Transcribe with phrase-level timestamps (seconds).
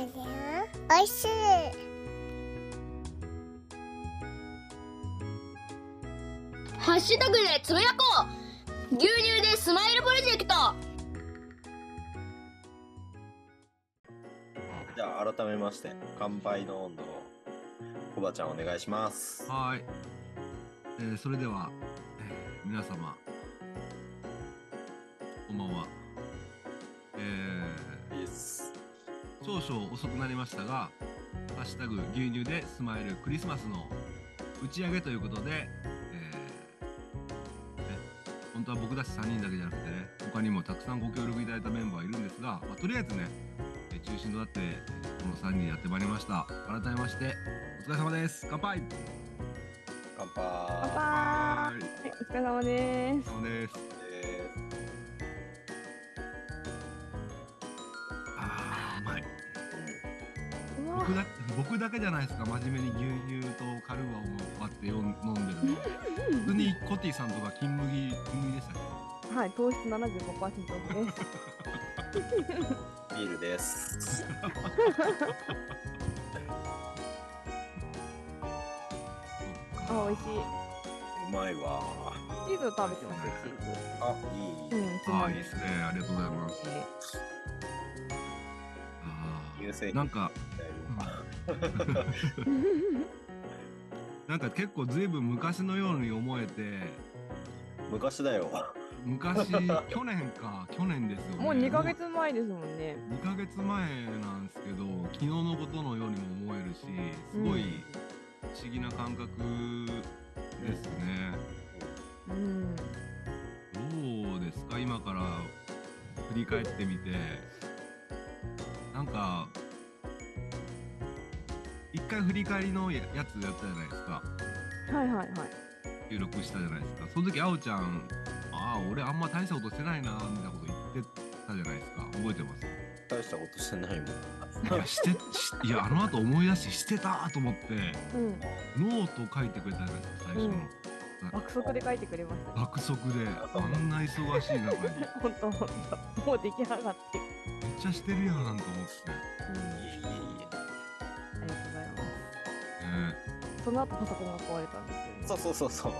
[0.00, 0.02] お
[1.02, 1.28] いしい。
[6.78, 8.26] ハッシュタグでつぶやこ
[8.92, 10.54] う牛乳でスマイルプロジェクト。
[14.96, 17.06] じゃあ改めまして乾杯の温度を
[18.14, 19.44] コバちゃんお願いします。
[19.50, 19.82] はい、
[20.98, 21.70] えーそれでは、
[22.20, 23.14] えー皆様
[25.48, 25.86] こんばんは、
[29.50, 30.90] 少々遅くなりましたが
[31.58, 33.84] 「ハッシュタグ牛乳でスマイルクリスマス」の
[34.62, 37.98] 打ち上げということで、えーね、
[38.54, 43.26] 本当は僕たち3人だけじゃなくてね他にもたくさんご協力いただいたメンバーいるんですが、まあ、とりあえずね
[43.92, 44.60] えー中心となって
[45.20, 46.46] この3人やってまいりました。
[46.68, 47.34] 改めまして
[47.88, 48.46] お疲れ様です。
[48.48, 48.80] 乾杯。
[50.16, 50.36] 乾杯。
[50.36, 50.44] 乾杯。
[50.44, 51.72] はは
[52.04, 53.30] い、お疲れ様です。
[53.30, 53.89] 様です
[61.70, 62.88] 僕だけじゃないですか、真面目に
[63.30, 64.22] 牛乳とカルーアを
[64.58, 65.76] 割って飲んでるの。
[66.40, 68.80] 普通にコティさんとか金麦、金麦でしたね。
[69.36, 71.20] はい、糖質75%オフです。
[73.12, 74.24] ービールです
[79.88, 80.38] あ、美味しい。
[81.28, 81.82] うまいわ
[82.48, 83.70] チーズを食べてますよ、チーズ。
[84.00, 85.62] あいい、うん、ああ、いいですね。
[85.88, 86.54] ありがとうございます。
[89.04, 90.32] あ乳製品ーなんか、
[94.28, 96.78] なんか結構ずいぶん昔のように思えて、
[97.90, 98.48] 昔だよ。
[99.04, 99.48] 昔、
[99.88, 101.44] 去年か、去年ですよね。
[101.44, 102.96] もう2ヶ月前ですもんね。
[103.10, 106.80] 2ヶ月前なんですけど昨日のことのようにも思えるし
[107.32, 107.82] すごい
[108.54, 109.28] 不思議な感覚
[110.66, 111.34] ですね、
[112.28, 112.76] うん。
[112.76, 114.78] どうですか？
[114.78, 115.20] 今から
[116.32, 117.10] 振り返ってみて。
[118.94, 119.48] なんか
[121.92, 124.22] 一回振り返りのややつやったじゃないですか
[124.92, 125.28] はいはいはい。
[126.10, 128.02] 収録したじゃないですかその時あおちゃん
[128.52, 132.66] ああ俺あんま大したことしてないなみたいなこと言ってたじゃないですか覚えてます？
[133.08, 134.08] 大したことしてないもん
[134.74, 135.16] いやしてし
[135.64, 137.58] いやあの後思い出してしてたと思って
[138.14, 138.40] うん。
[138.90, 140.68] ノート書いてくれたじゃないですか最初の、うん
[141.32, 142.52] 爆速で書いてくれました。
[142.58, 146.24] 爆速であんな忙しい中にめっほんとほんと。
[146.24, 146.98] もう出来上がって。
[147.82, 148.64] ちゃしてるやんと思って、
[150.00, 150.39] うん。
[153.64, 155.10] その後パソコンが壊れたんですよね。
[155.26, 155.92] そうそうそうそう。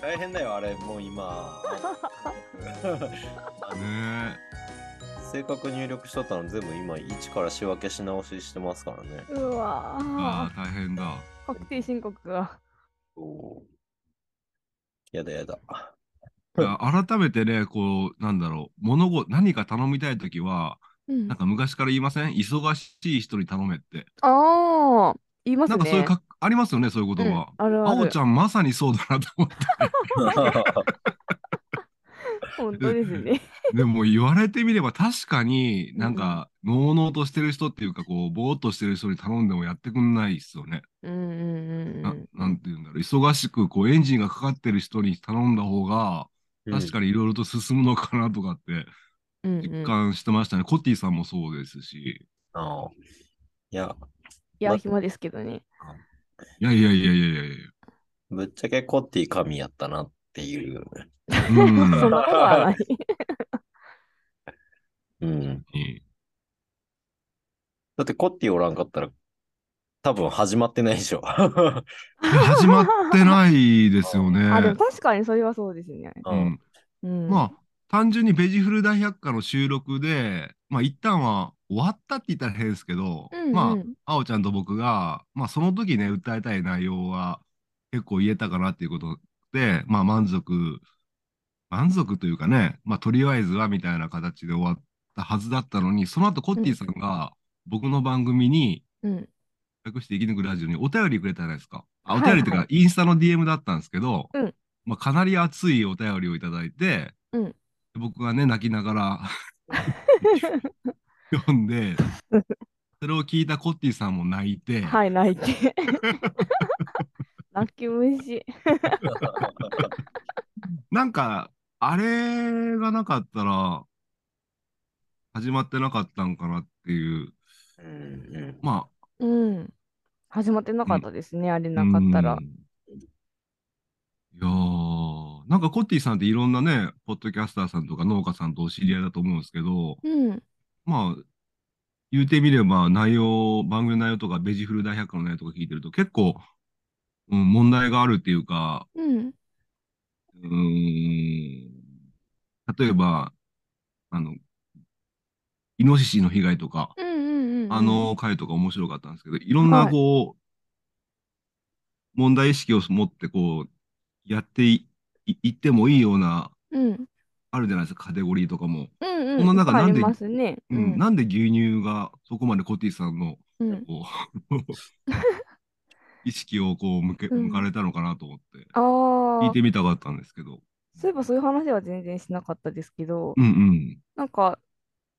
[0.00, 1.62] 大変だよあれもう今。
[3.74, 4.38] ね
[5.30, 9.24] 正確入力しとったの全部今一から仕分けし直ししてますからね。
[9.28, 11.16] うわあ大変だ。
[11.46, 12.58] 確定申告が。
[13.16, 13.62] おー
[15.12, 15.58] やだやだ。
[16.58, 18.80] いや改めてねこうなんだろう。
[18.80, 20.78] 物事何か頼みたい時は
[21.08, 22.34] うんなんか昔から言いません？
[22.34, 25.76] 忙しい人に頼めってああ、言いますね。
[25.78, 28.16] なんかそういうかありますよねそういう言葉、うんあるあおち。
[28.18, 29.56] ゃんまさにそうだなと思って
[32.56, 33.40] 本当ですね。
[33.74, 40.82] でも言われてみれば確かになんか、のうのうとしてる人っていうかこうぼーっとしてる人に頼んでもやってくんないっすよね。
[41.02, 42.00] うんうんうんう。
[42.02, 46.26] なんなんて言うんだろう忙しくこうエンジンがかかってる人に頼んだ方が
[46.70, 48.86] 確かにいろいろと進むのかなとかって
[49.44, 50.64] 実感してましたね。
[50.64, 52.26] コッティさんもそうですし。
[52.52, 52.90] ああ
[53.70, 53.94] いや
[54.60, 55.62] いや、暇ですけどね。
[56.60, 57.54] いやいやいやいやいやいや。
[58.30, 60.78] ぶっちゃけコッティ神やったなっていう。
[60.78, 60.84] うん
[62.00, 62.76] そんなことはない。
[65.20, 65.64] うん。
[65.74, 66.02] いい
[67.96, 69.10] だってコッティおらんかったら
[70.02, 71.20] 多分始まってないでしょ。
[71.20, 74.48] いや始まってないですよね。
[74.50, 76.12] あ、でも確かにそれはそうですね。
[76.24, 76.60] ううんん、
[77.02, 77.28] うん。
[77.28, 83.52] まあ単純にベジフル大百科の収録で、まあ一旦は終わったって言ったら変ですけど、うんうん。
[83.52, 87.40] まあ、あおちゃんと僕が、まあその時ね、訴えたい内容は
[87.90, 89.18] 結構言えたかなっていうこと
[89.52, 90.80] で、まあ満足、
[91.70, 94.82] 満足というかね、まあとりあえずはみたいな形で終わっ
[95.16, 97.32] たはずだったのに、その後コッティさんが
[97.66, 99.28] 僕の番組に、うん。
[99.86, 101.86] 略して生き抜くラジオにお便りくれたじゃないですか。
[102.04, 102.24] あ、おはい。
[102.26, 104.54] 便りっていうか、インスタの DM だったんですけど、うん。
[104.84, 107.54] まあかなり熱いお便りをいただいて、うん
[107.98, 109.20] 僕がね、泣きながら
[111.34, 111.96] 読んで、
[113.00, 115.74] それを聞いたコッティさんも泣いて、はい、泣いて。
[117.52, 118.44] 泣き虫。
[120.90, 121.50] なんか、
[121.80, 123.84] あれがなかったら、
[125.32, 127.32] 始まってなかったんかなっていう、
[127.78, 128.88] うんうんま
[129.20, 129.72] うん。
[130.28, 132.44] 始まってなかったですね、あれあ、なかったらうん。
[132.44, 132.48] い
[134.40, 140.42] やー、なんかコッティさんっていろんなね、ポッドキャスターさんとか農家さんとお知り合いだと思うんですけど、うん。
[140.84, 141.22] まあ、
[142.12, 146.34] 言うてみれば内容、番組の内容とか、ベジフル大百科の内容とか聞いてると結構、
[147.30, 149.32] うん、問題があるっていうか、うん。
[150.42, 151.70] うーん、
[152.76, 153.32] 例えば、
[154.10, 154.34] あの、
[155.78, 157.72] イノシシの被害とか、うんうんうんうん。
[157.72, 160.38] あの回とか面白かったんですけど、いろんなはいこう、
[162.14, 163.68] 問題意識を持ってこう、
[164.24, 164.87] やってい、
[165.28, 167.06] いいってもいいような、うん。
[167.50, 168.88] あるじゃないですか、カテゴリーとかも。
[169.00, 169.38] うんうん。
[169.40, 170.58] この中なんでありますね。
[170.70, 170.98] う、うんん。
[170.98, 173.84] なんで牛乳がそこまでコティさんのうん。
[173.86, 174.04] こ
[174.50, 174.56] う
[176.24, 178.82] 意識をこう向け、うん向かれたのかなと思って、ああ
[179.46, 180.60] 聞いてみたかったんですけど。
[180.96, 183.98] そういえばそういう話は全然しなかったですけど、うんうん。
[184.16, 184.58] なんか、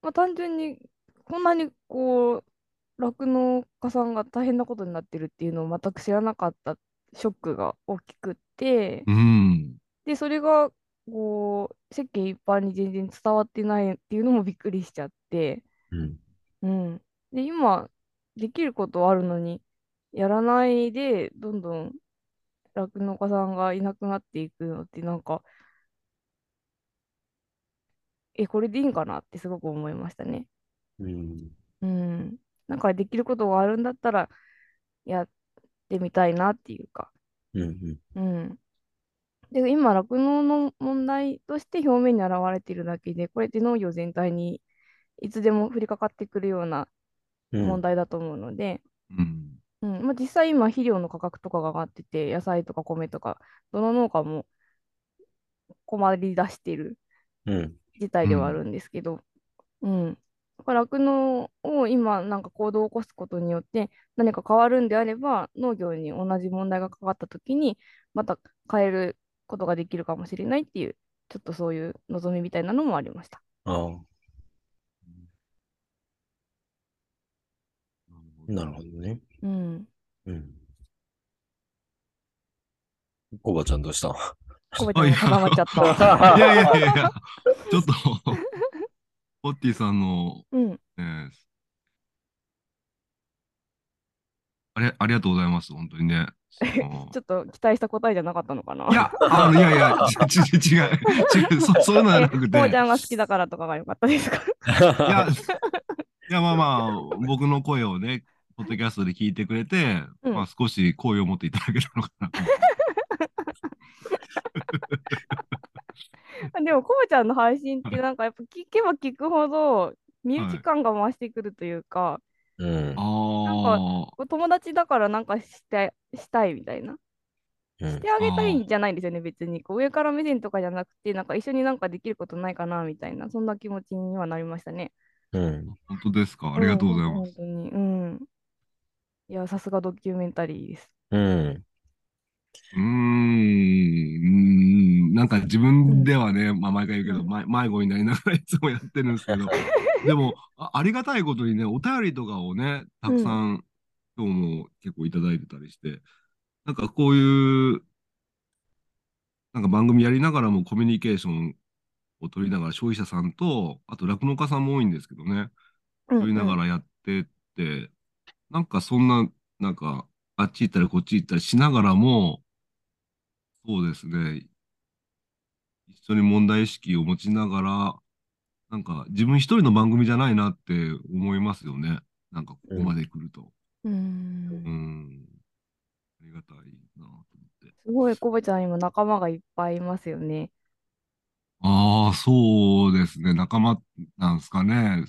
[0.02, 0.78] まあ、単純に
[1.24, 2.44] こんなにこう
[3.02, 6.78] 酪農家さんが大変なことになってるっていうのを全く知らなかった
[7.14, 9.78] ショックが大きくって、うん。
[10.10, 10.72] でそれが
[11.06, 16.20] こう世間一般に全然伝わってないっていうのもびっくりしちゃって、うん。
[16.64, 17.02] うん、
[17.32, 17.92] で今
[18.36, 19.62] できることあるのに
[20.12, 21.94] やらないでどんどん
[22.74, 25.44] 酪農家さんがいなくなっていくのってなんか
[28.34, 30.48] えこれでいいんかなってすごく思いましたね。
[30.98, 31.52] うん。
[31.82, 32.38] うん。
[32.68, 34.28] なんかできることがあるんだったら
[35.06, 35.30] やっ
[35.88, 37.12] てみたいなっていうか。
[37.54, 38.00] うん。
[38.16, 38.60] うん。
[39.52, 44.62] で、今、酪農の問題として表面に現れているだけで、これって農業全体に
[45.22, 46.88] いつでも降りかかってくるような
[47.52, 47.62] うん。
[47.64, 49.60] 問題だと思うので、うん。
[49.82, 53.40] うんまあ、実際今、肥料の価格とかが上がってて、野菜とか米とか、
[53.72, 54.46] どの農家も
[55.86, 56.98] 困り出している
[57.46, 57.80] うん。
[58.00, 59.22] 事態ではあるんですけど、
[59.82, 60.20] うん。
[60.60, 67.78] だから酪農を今なんか行動を起こすことによって何か変わるんであれば農業に同じ問題がかかった時に
[68.14, 68.40] また
[68.72, 69.18] 変える
[69.50, 70.96] ことができるかもしれないっていう
[71.28, 73.42] ちょっとそういう望みみたいなのもありました。
[73.66, 74.10] ああ。
[78.48, 79.20] なるほどね。
[79.44, 79.86] うん。
[80.26, 80.46] うん。
[83.44, 84.10] コバちゃんどうした？
[84.78, 85.66] コバちゃんが固まっちゃっ
[85.96, 86.38] た。
[86.38, 87.12] い やいやいやいや、
[87.70, 87.94] ちょっと、
[89.44, 90.70] ポッティさんの、うん。
[90.98, 91.32] ね、
[94.74, 96.28] あれ、ありがとうございます、本当にね。
[97.14, 98.88] ちょっと期待した答えじゃなかったのかな？
[98.90, 99.98] いや、あの、いやいや、
[100.28, 104.38] ちち違う、違う、 そそういうのじゃなくて、コバちゃんが好きだからとかが良かったですか？
[104.38, 104.40] い
[105.10, 105.28] や、
[106.30, 108.24] いや、まあまあ、僕の声をね、
[108.58, 112.30] ポッドキャストで聞いてくれて、うんまあ少し声を持っていただけたのかな。
[116.64, 119.94] でもコバちゃんの配信ってなんかやっぱ聞けば聞くほど
[120.24, 122.20] 身内感が増してくるというか、
[122.60, 122.94] うん。
[122.98, 126.94] ああ、友達だからなんかしてしたいみたいな。
[126.94, 127.00] うん
[127.82, 129.64] してあげたいんじゃないんですよね、別に。
[129.64, 134.92] こう上から目線とかじゃなくて、なんか一緒になんかできることないかなみたいな、そんな気持ちにはなりましたね。
[135.32, 135.66] うん。
[135.88, 136.54] 本当ですか？
[136.54, 137.32] ありがとうございます。
[137.32, 137.72] ん本当に。
[137.72, 138.20] うん。
[139.30, 140.90] いや、さすがドキュメンタリーです。
[141.12, 141.22] うん。
[141.22, 142.84] うーん、うー
[145.12, 149.46] んなんか自分ではね、まあ毎回言うけど、うんま迷子になりながらいつもやってるんですけど、
[150.06, 153.64] でもあ、ありがたいことにね、お便りとかをね、たくさん、
[154.18, 156.02] 今日も結構いただいてたりして、
[156.66, 157.82] なんかこういう、
[159.54, 161.56] なんか番組やりながらもコミュニケーション
[162.22, 165.50] を取りながら消費者さんと、あと酪農家さんも多いんですけどね、
[166.10, 166.20] うん。
[166.20, 167.24] 取りながらやってっ
[167.56, 167.90] て、
[168.50, 169.28] なんかそんな、
[169.60, 172.44] なんか、あっち行ったりこっち行ったりしながらも、
[173.66, 174.48] そうですね、
[175.88, 178.00] 一緒に問題意識を持ちながら、
[178.70, 180.74] なんか自分一人の番組じゃないなって
[181.12, 182.00] 思いますよね。
[182.32, 183.52] なんかここまで来ると。
[183.84, 183.94] うん。
[183.94, 184.56] う。
[184.64, 185.26] うんん。
[186.22, 186.58] ありがたい
[186.98, 187.24] なと思っ
[187.62, 187.74] て。
[187.86, 190.52] すごい、コバちゃん今仲間がいっぱいいますよね。
[191.62, 193.34] ああ、そうですね。
[193.34, 193.82] 仲間
[194.18, 195.04] なんですかね。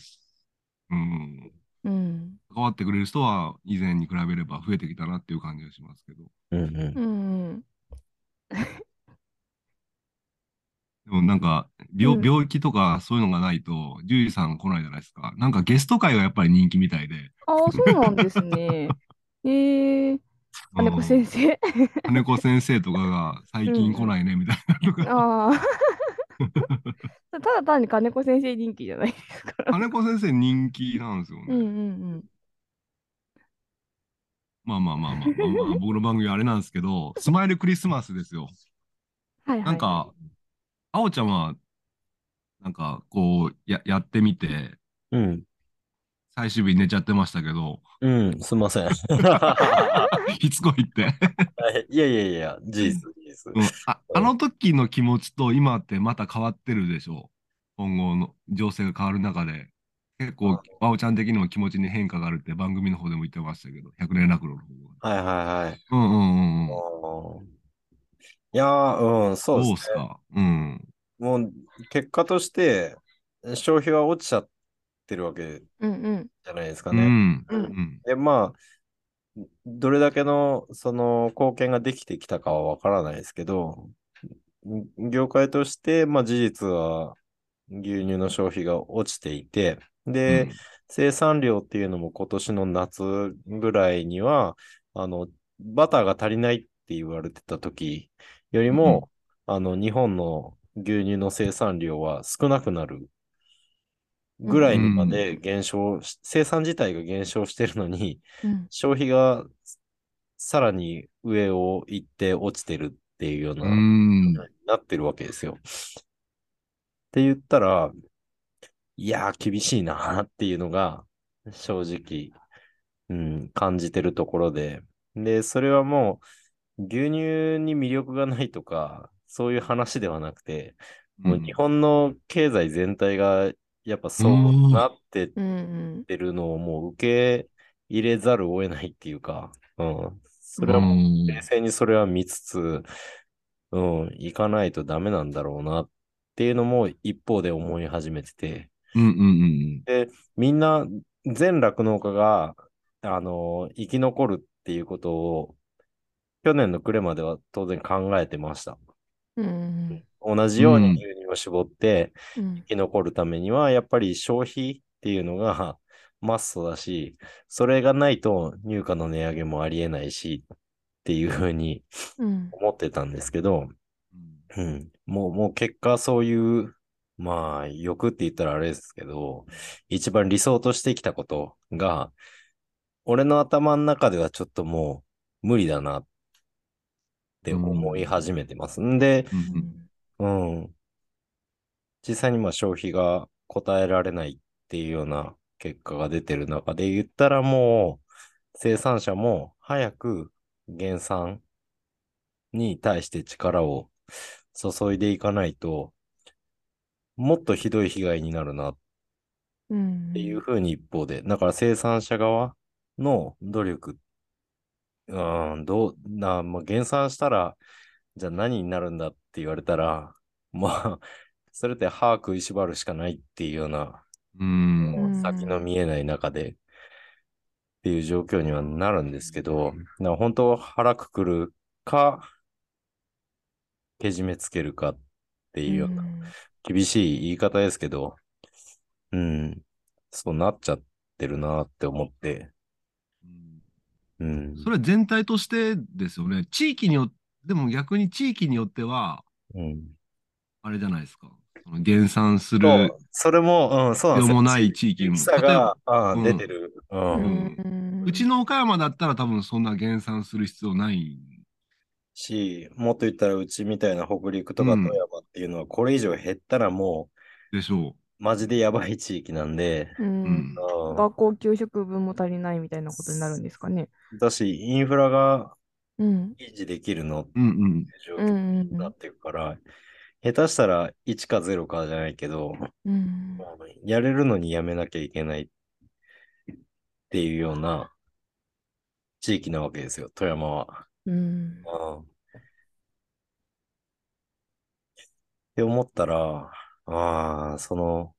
[0.91, 1.53] うん。
[1.85, 2.39] うん。
[2.53, 6.25] 関わってくれる人は以前に比べれば増えてきたなっていう感じがしますけど。
[6.53, 6.61] うん。
[6.65, 7.65] うんうん。
[11.11, 15.35] でもなんか、病、うん病気とかそういうのがないと、獣医さん来ないじゃないですか。
[15.37, 17.17] なんかゲスト会がやっぱり人気みたいで。
[17.47, 18.89] ああ、そうなんですね。
[19.45, 20.21] ええ
[20.75, 21.59] 金子先生。
[22.05, 25.11] 金子先生とかが最近来ないねみたいなとか。
[25.11, 25.61] ああ。
[27.33, 29.73] ただ単に金子先生人気じゃないですから。
[29.73, 31.47] 金子先生人気なんですよね。
[31.49, 31.65] うんう
[32.19, 32.25] ん
[34.63, 38.49] まあまあまあまあ、まあまあ、僕の番組はあれなんですけど、スマイルクリスマスですよ。
[39.45, 39.65] はいはい。
[39.65, 40.13] なんか、
[40.93, 41.55] あおちゃんは、
[42.63, 44.77] なんかこうや、やってみて、
[45.13, 45.43] うん。
[46.35, 48.41] 最終日寝ちゃってましたけど、うん。
[48.41, 48.89] すみません。
[48.95, 49.05] し
[50.51, 51.15] つこいって。
[51.91, 53.53] いやいやいや、事実、事実。
[53.55, 57.29] うんああの時の気持ちと今ってまた変わってるでしょ？
[57.29, 57.31] う。
[57.77, 59.71] 今後の情勢が変わる中で、
[60.19, 65.25] 結構、バオちゃん的にも気持ちに変化があるって番組の方でも言ってましたけど、百年落語の方はいはい
[65.69, 65.81] はい。
[65.91, 66.69] うんうん。
[66.69, 67.60] うん
[68.53, 69.93] いやー、うん、そうどうですね。
[69.93, 70.21] すか？
[70.35, 70.89] うん。
[71.19, 71.53] もう、
[71.91, 72.97] 結果として、
[73.55, 74.49] 消費は落ちちゃっ
[75.07, 76.27] てるわけうんうん。
[76.45, 77.03] じゃないですかね。
[77.05, 77.47] うん。
[77.49, 78.01] ううんん。
[78.05, 83.89] で、まあ、どれだけの、その、貢献ができてきたかはわからないですけど、
[84.99, 87.15] 業界として、まあ事実は、
[87.71, 90.49] 牛乳の消費が落ちていて、で、
[90.89, 94.57] 生産量っていうのも今年の夏ぐらいには、
[94.95, 95.29] あの、
[95.61, 98.11] バターが足りないって言われてた時
[98.51, 99.11] よりも、
[99.47, 103.09] あの、日本の牛乳の生産量は少なくなる
[104.41, 109.45] ぐらいにまで減少し、生産自体が減少してるのに、うん消費が
[110.37, 114.33] さらに上を行って落ちてるっていうような、うん。
[114.67, 115.59] なってるわけですよ。
[115.61, 115.63] っ
[117.13, 117.93] て言ったら、
[118.97, 121.05] いやー、厳しいなっていうのが、
[121.53, 122.33] 正直、
[123.11, 124.81] うん、感じてるところで。
[125.15, 126.27] で、それはもう、
[126.89, 130.75] 牛乳に魅力がないとか、そういう話ではなくて、
[131.19, 133.53] もう日本の経済全体が、
[133.85, 135.29] やっぱそうなってっ。
[136.07, 137.49] てるのをもう受け
[137.89, 140.21] 入れざるを得ないっていうか、うん。
[140.41, 142.83] それはもう冷静にそれは見つつ、
[143.73, 145.91] うん、行かないとダメなんだろうなっ
[146.35, 150.87] ていうのも一方で思い始めてて、うんうんうんみんな
[151.27, 152.55] 全酪農家が、
[153.03, 155.55] あの、生き残るっていうことを、
[156.45, 158.79] 去年の暮れまでは当然考えてました。
[159.37, 165.79] うん同じように牛乳を絞ってうん生き残るためには、やっぱり消費っていうのが
[166.21, 167.17] マストだし、
[167.49, 170.57] それがないと入荷の値上げもありえないし、っ
[171.05, 171.83] ていうふうに
[172.19, 173.69] うん思ってたんですけど、
[174.57, 174.65] うん。
[174.65, 174.93] うん。
[175.07, 176.75] もう、もう結果そういう、
[177.17, 179.47] まあ、欲って言ったらあれですけど、
[179.89, 182.13] 一番理想としてきたことが、
[183.05, 185.05] 俺の頭の中ではちょっとも
[185.43, 186.07] う無理だなっ
[187.43, 188.81] て思い始めてます。
[188.81, 189.27] んで、
[190.19, 190.75] うんうん。
[192.07, 198.15] 実際にまあ消費が答えられないっていうような結果が出てる中で言ったらもう
[198.55, 200.33] 生産者も早く
[200.69, 201.43] 減産
[202.53, 203.91] に対して力を
[204.55, 205.93] 注いでいかないと
[207.17, 208.77] もっとひどい被害になるなっ
[209.71, 212.55] うんていうふうに一方で、だから生産者側
[212.99, 213.99] の努力、
[215.11, 217.57] うん、どう、な、まあ、減産したら、
[218.17, 220.15] じゃあ何になるんだって言われたら、
[220.53, 220.99] まあ、
[221.53, 224.05] それって歯食いしばるしかないっていうような、
[224.39, 225.05] うん。
[225.05, 226.55] うん先の見えない中でっ
[227.83, 232.29] ていう状況にはなるんですけど、だから本当腹くくるか、
[233.99, 234.99] けじめつけるかっ
[235.53, 236.05] ていうような、
[236.63, 238.17] 厳しい言い方ですけど、
[239.13, 239.63] うん、
[240.11, 240.83] そうなっちゃっ
[241.19, 242.51] てるなって思って、
[244.21, 244.57] うん。
[244.63, 246.45] それは全体としてですよね。
[246.51, 249.25] 地域によって、でも逆に地域によっては、
[249.55, 249.81] うん。
[250.63, 251.31] あれじゃないですか。
[251.65, 255.17] その減産すそるう、それも、うん、そうなんですもない地域も。
[255.17, 256.75] 差例えばが、あうん出てる。
[256.91, 257.55] うん。
[257.57, 261.19] うんうちの岡山だったら多分そんな減産する必要ない。
[262.15, 267.11] し、もっと言ったらうちみたいな北陸とかうん富山っていうのは、これ以上減ったらも
[267.53, 270.55] でしょう、マジでやばい地域なんで、うん
[270.97, 273.89] 学校給食分も足りないみたいなことになるんですかね。
[274.19, 275.55] だし、インフラが
[275.99, 276.35] うん。
[276.39, 277.87] 維持できるのってうんうん。
[278.07, 279.59] 状況になっていくから、
[280.23, 282.53] 下手したら1か0かじゃないけど、
[282.85, 283.39] うん。
[283.85, 285.47] やれるのにやめなきゃいけないっ
[287.11, 287.93] ていうような
[289.21, 290.87] 地域なわけですよ、富山は。
[291.07, 291.65] うん。
[291.65, 292.05] うんっ
[295.55, 296.51] て思ったら、
[296.91, 298.15] ああ、その、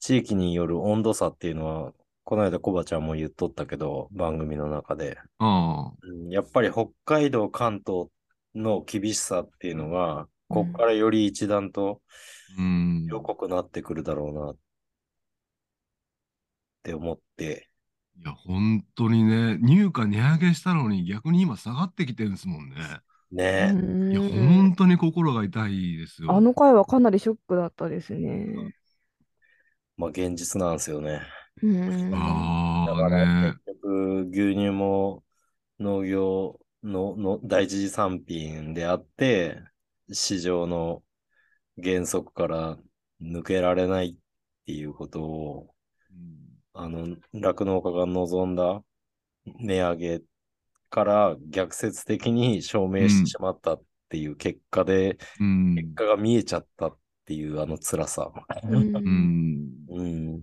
[0.00, 1.92] 地域による温度差っていうのは、
[2.24, 5.18] この間コバちゃんも言っとったけど、番組の中で。
[5.38, 8.08] うんやっぱり北海道、関東
[8.54, 12.02] の厳しさっていうのが、こうんっからより一段と
[12.58, 13.06] うん。
[13.06, 14.56] 色濃くなってくるだろうなっ
[16.82, 17.68] て思って、
[18.16, 22.76] いや、本当にね、入荷値上げしたのに逆に今下がってきてるんですもんね。
[23.34, 23.72] ね
[24.10, 26.32] いや、うん本当に心が痛いですよ。
[26.32, 28.46] あの回はかなりショックだったですね。
[29.96, 31.22] まあ現実なんですよね。
[31.62, 32.14] うん。
[32.14, 33.54] ああだからね。
[33.66, 35.22] 結局牛乳も
[35.78, 39.58] 農業のの第一次産品であって、
[40.10, 41.02] 市場の
[41.82, 42.78] 原則から
[43.22, 44.16] 抜けられないっ
[44.66, 45.74] ていうことを、
[46.10, 48.82] うんあの、酪農家が望んだ
[49.46, 50.22] 値上げ
[50.94, 55.74] から逆説的に証明してしまったっていう結果で、うん。
[55.74, 58.30] 結果が見えちゃったっていうあの辛さ。
[58.62, 59.72] うんうん。
[59.88, 60.42] うん。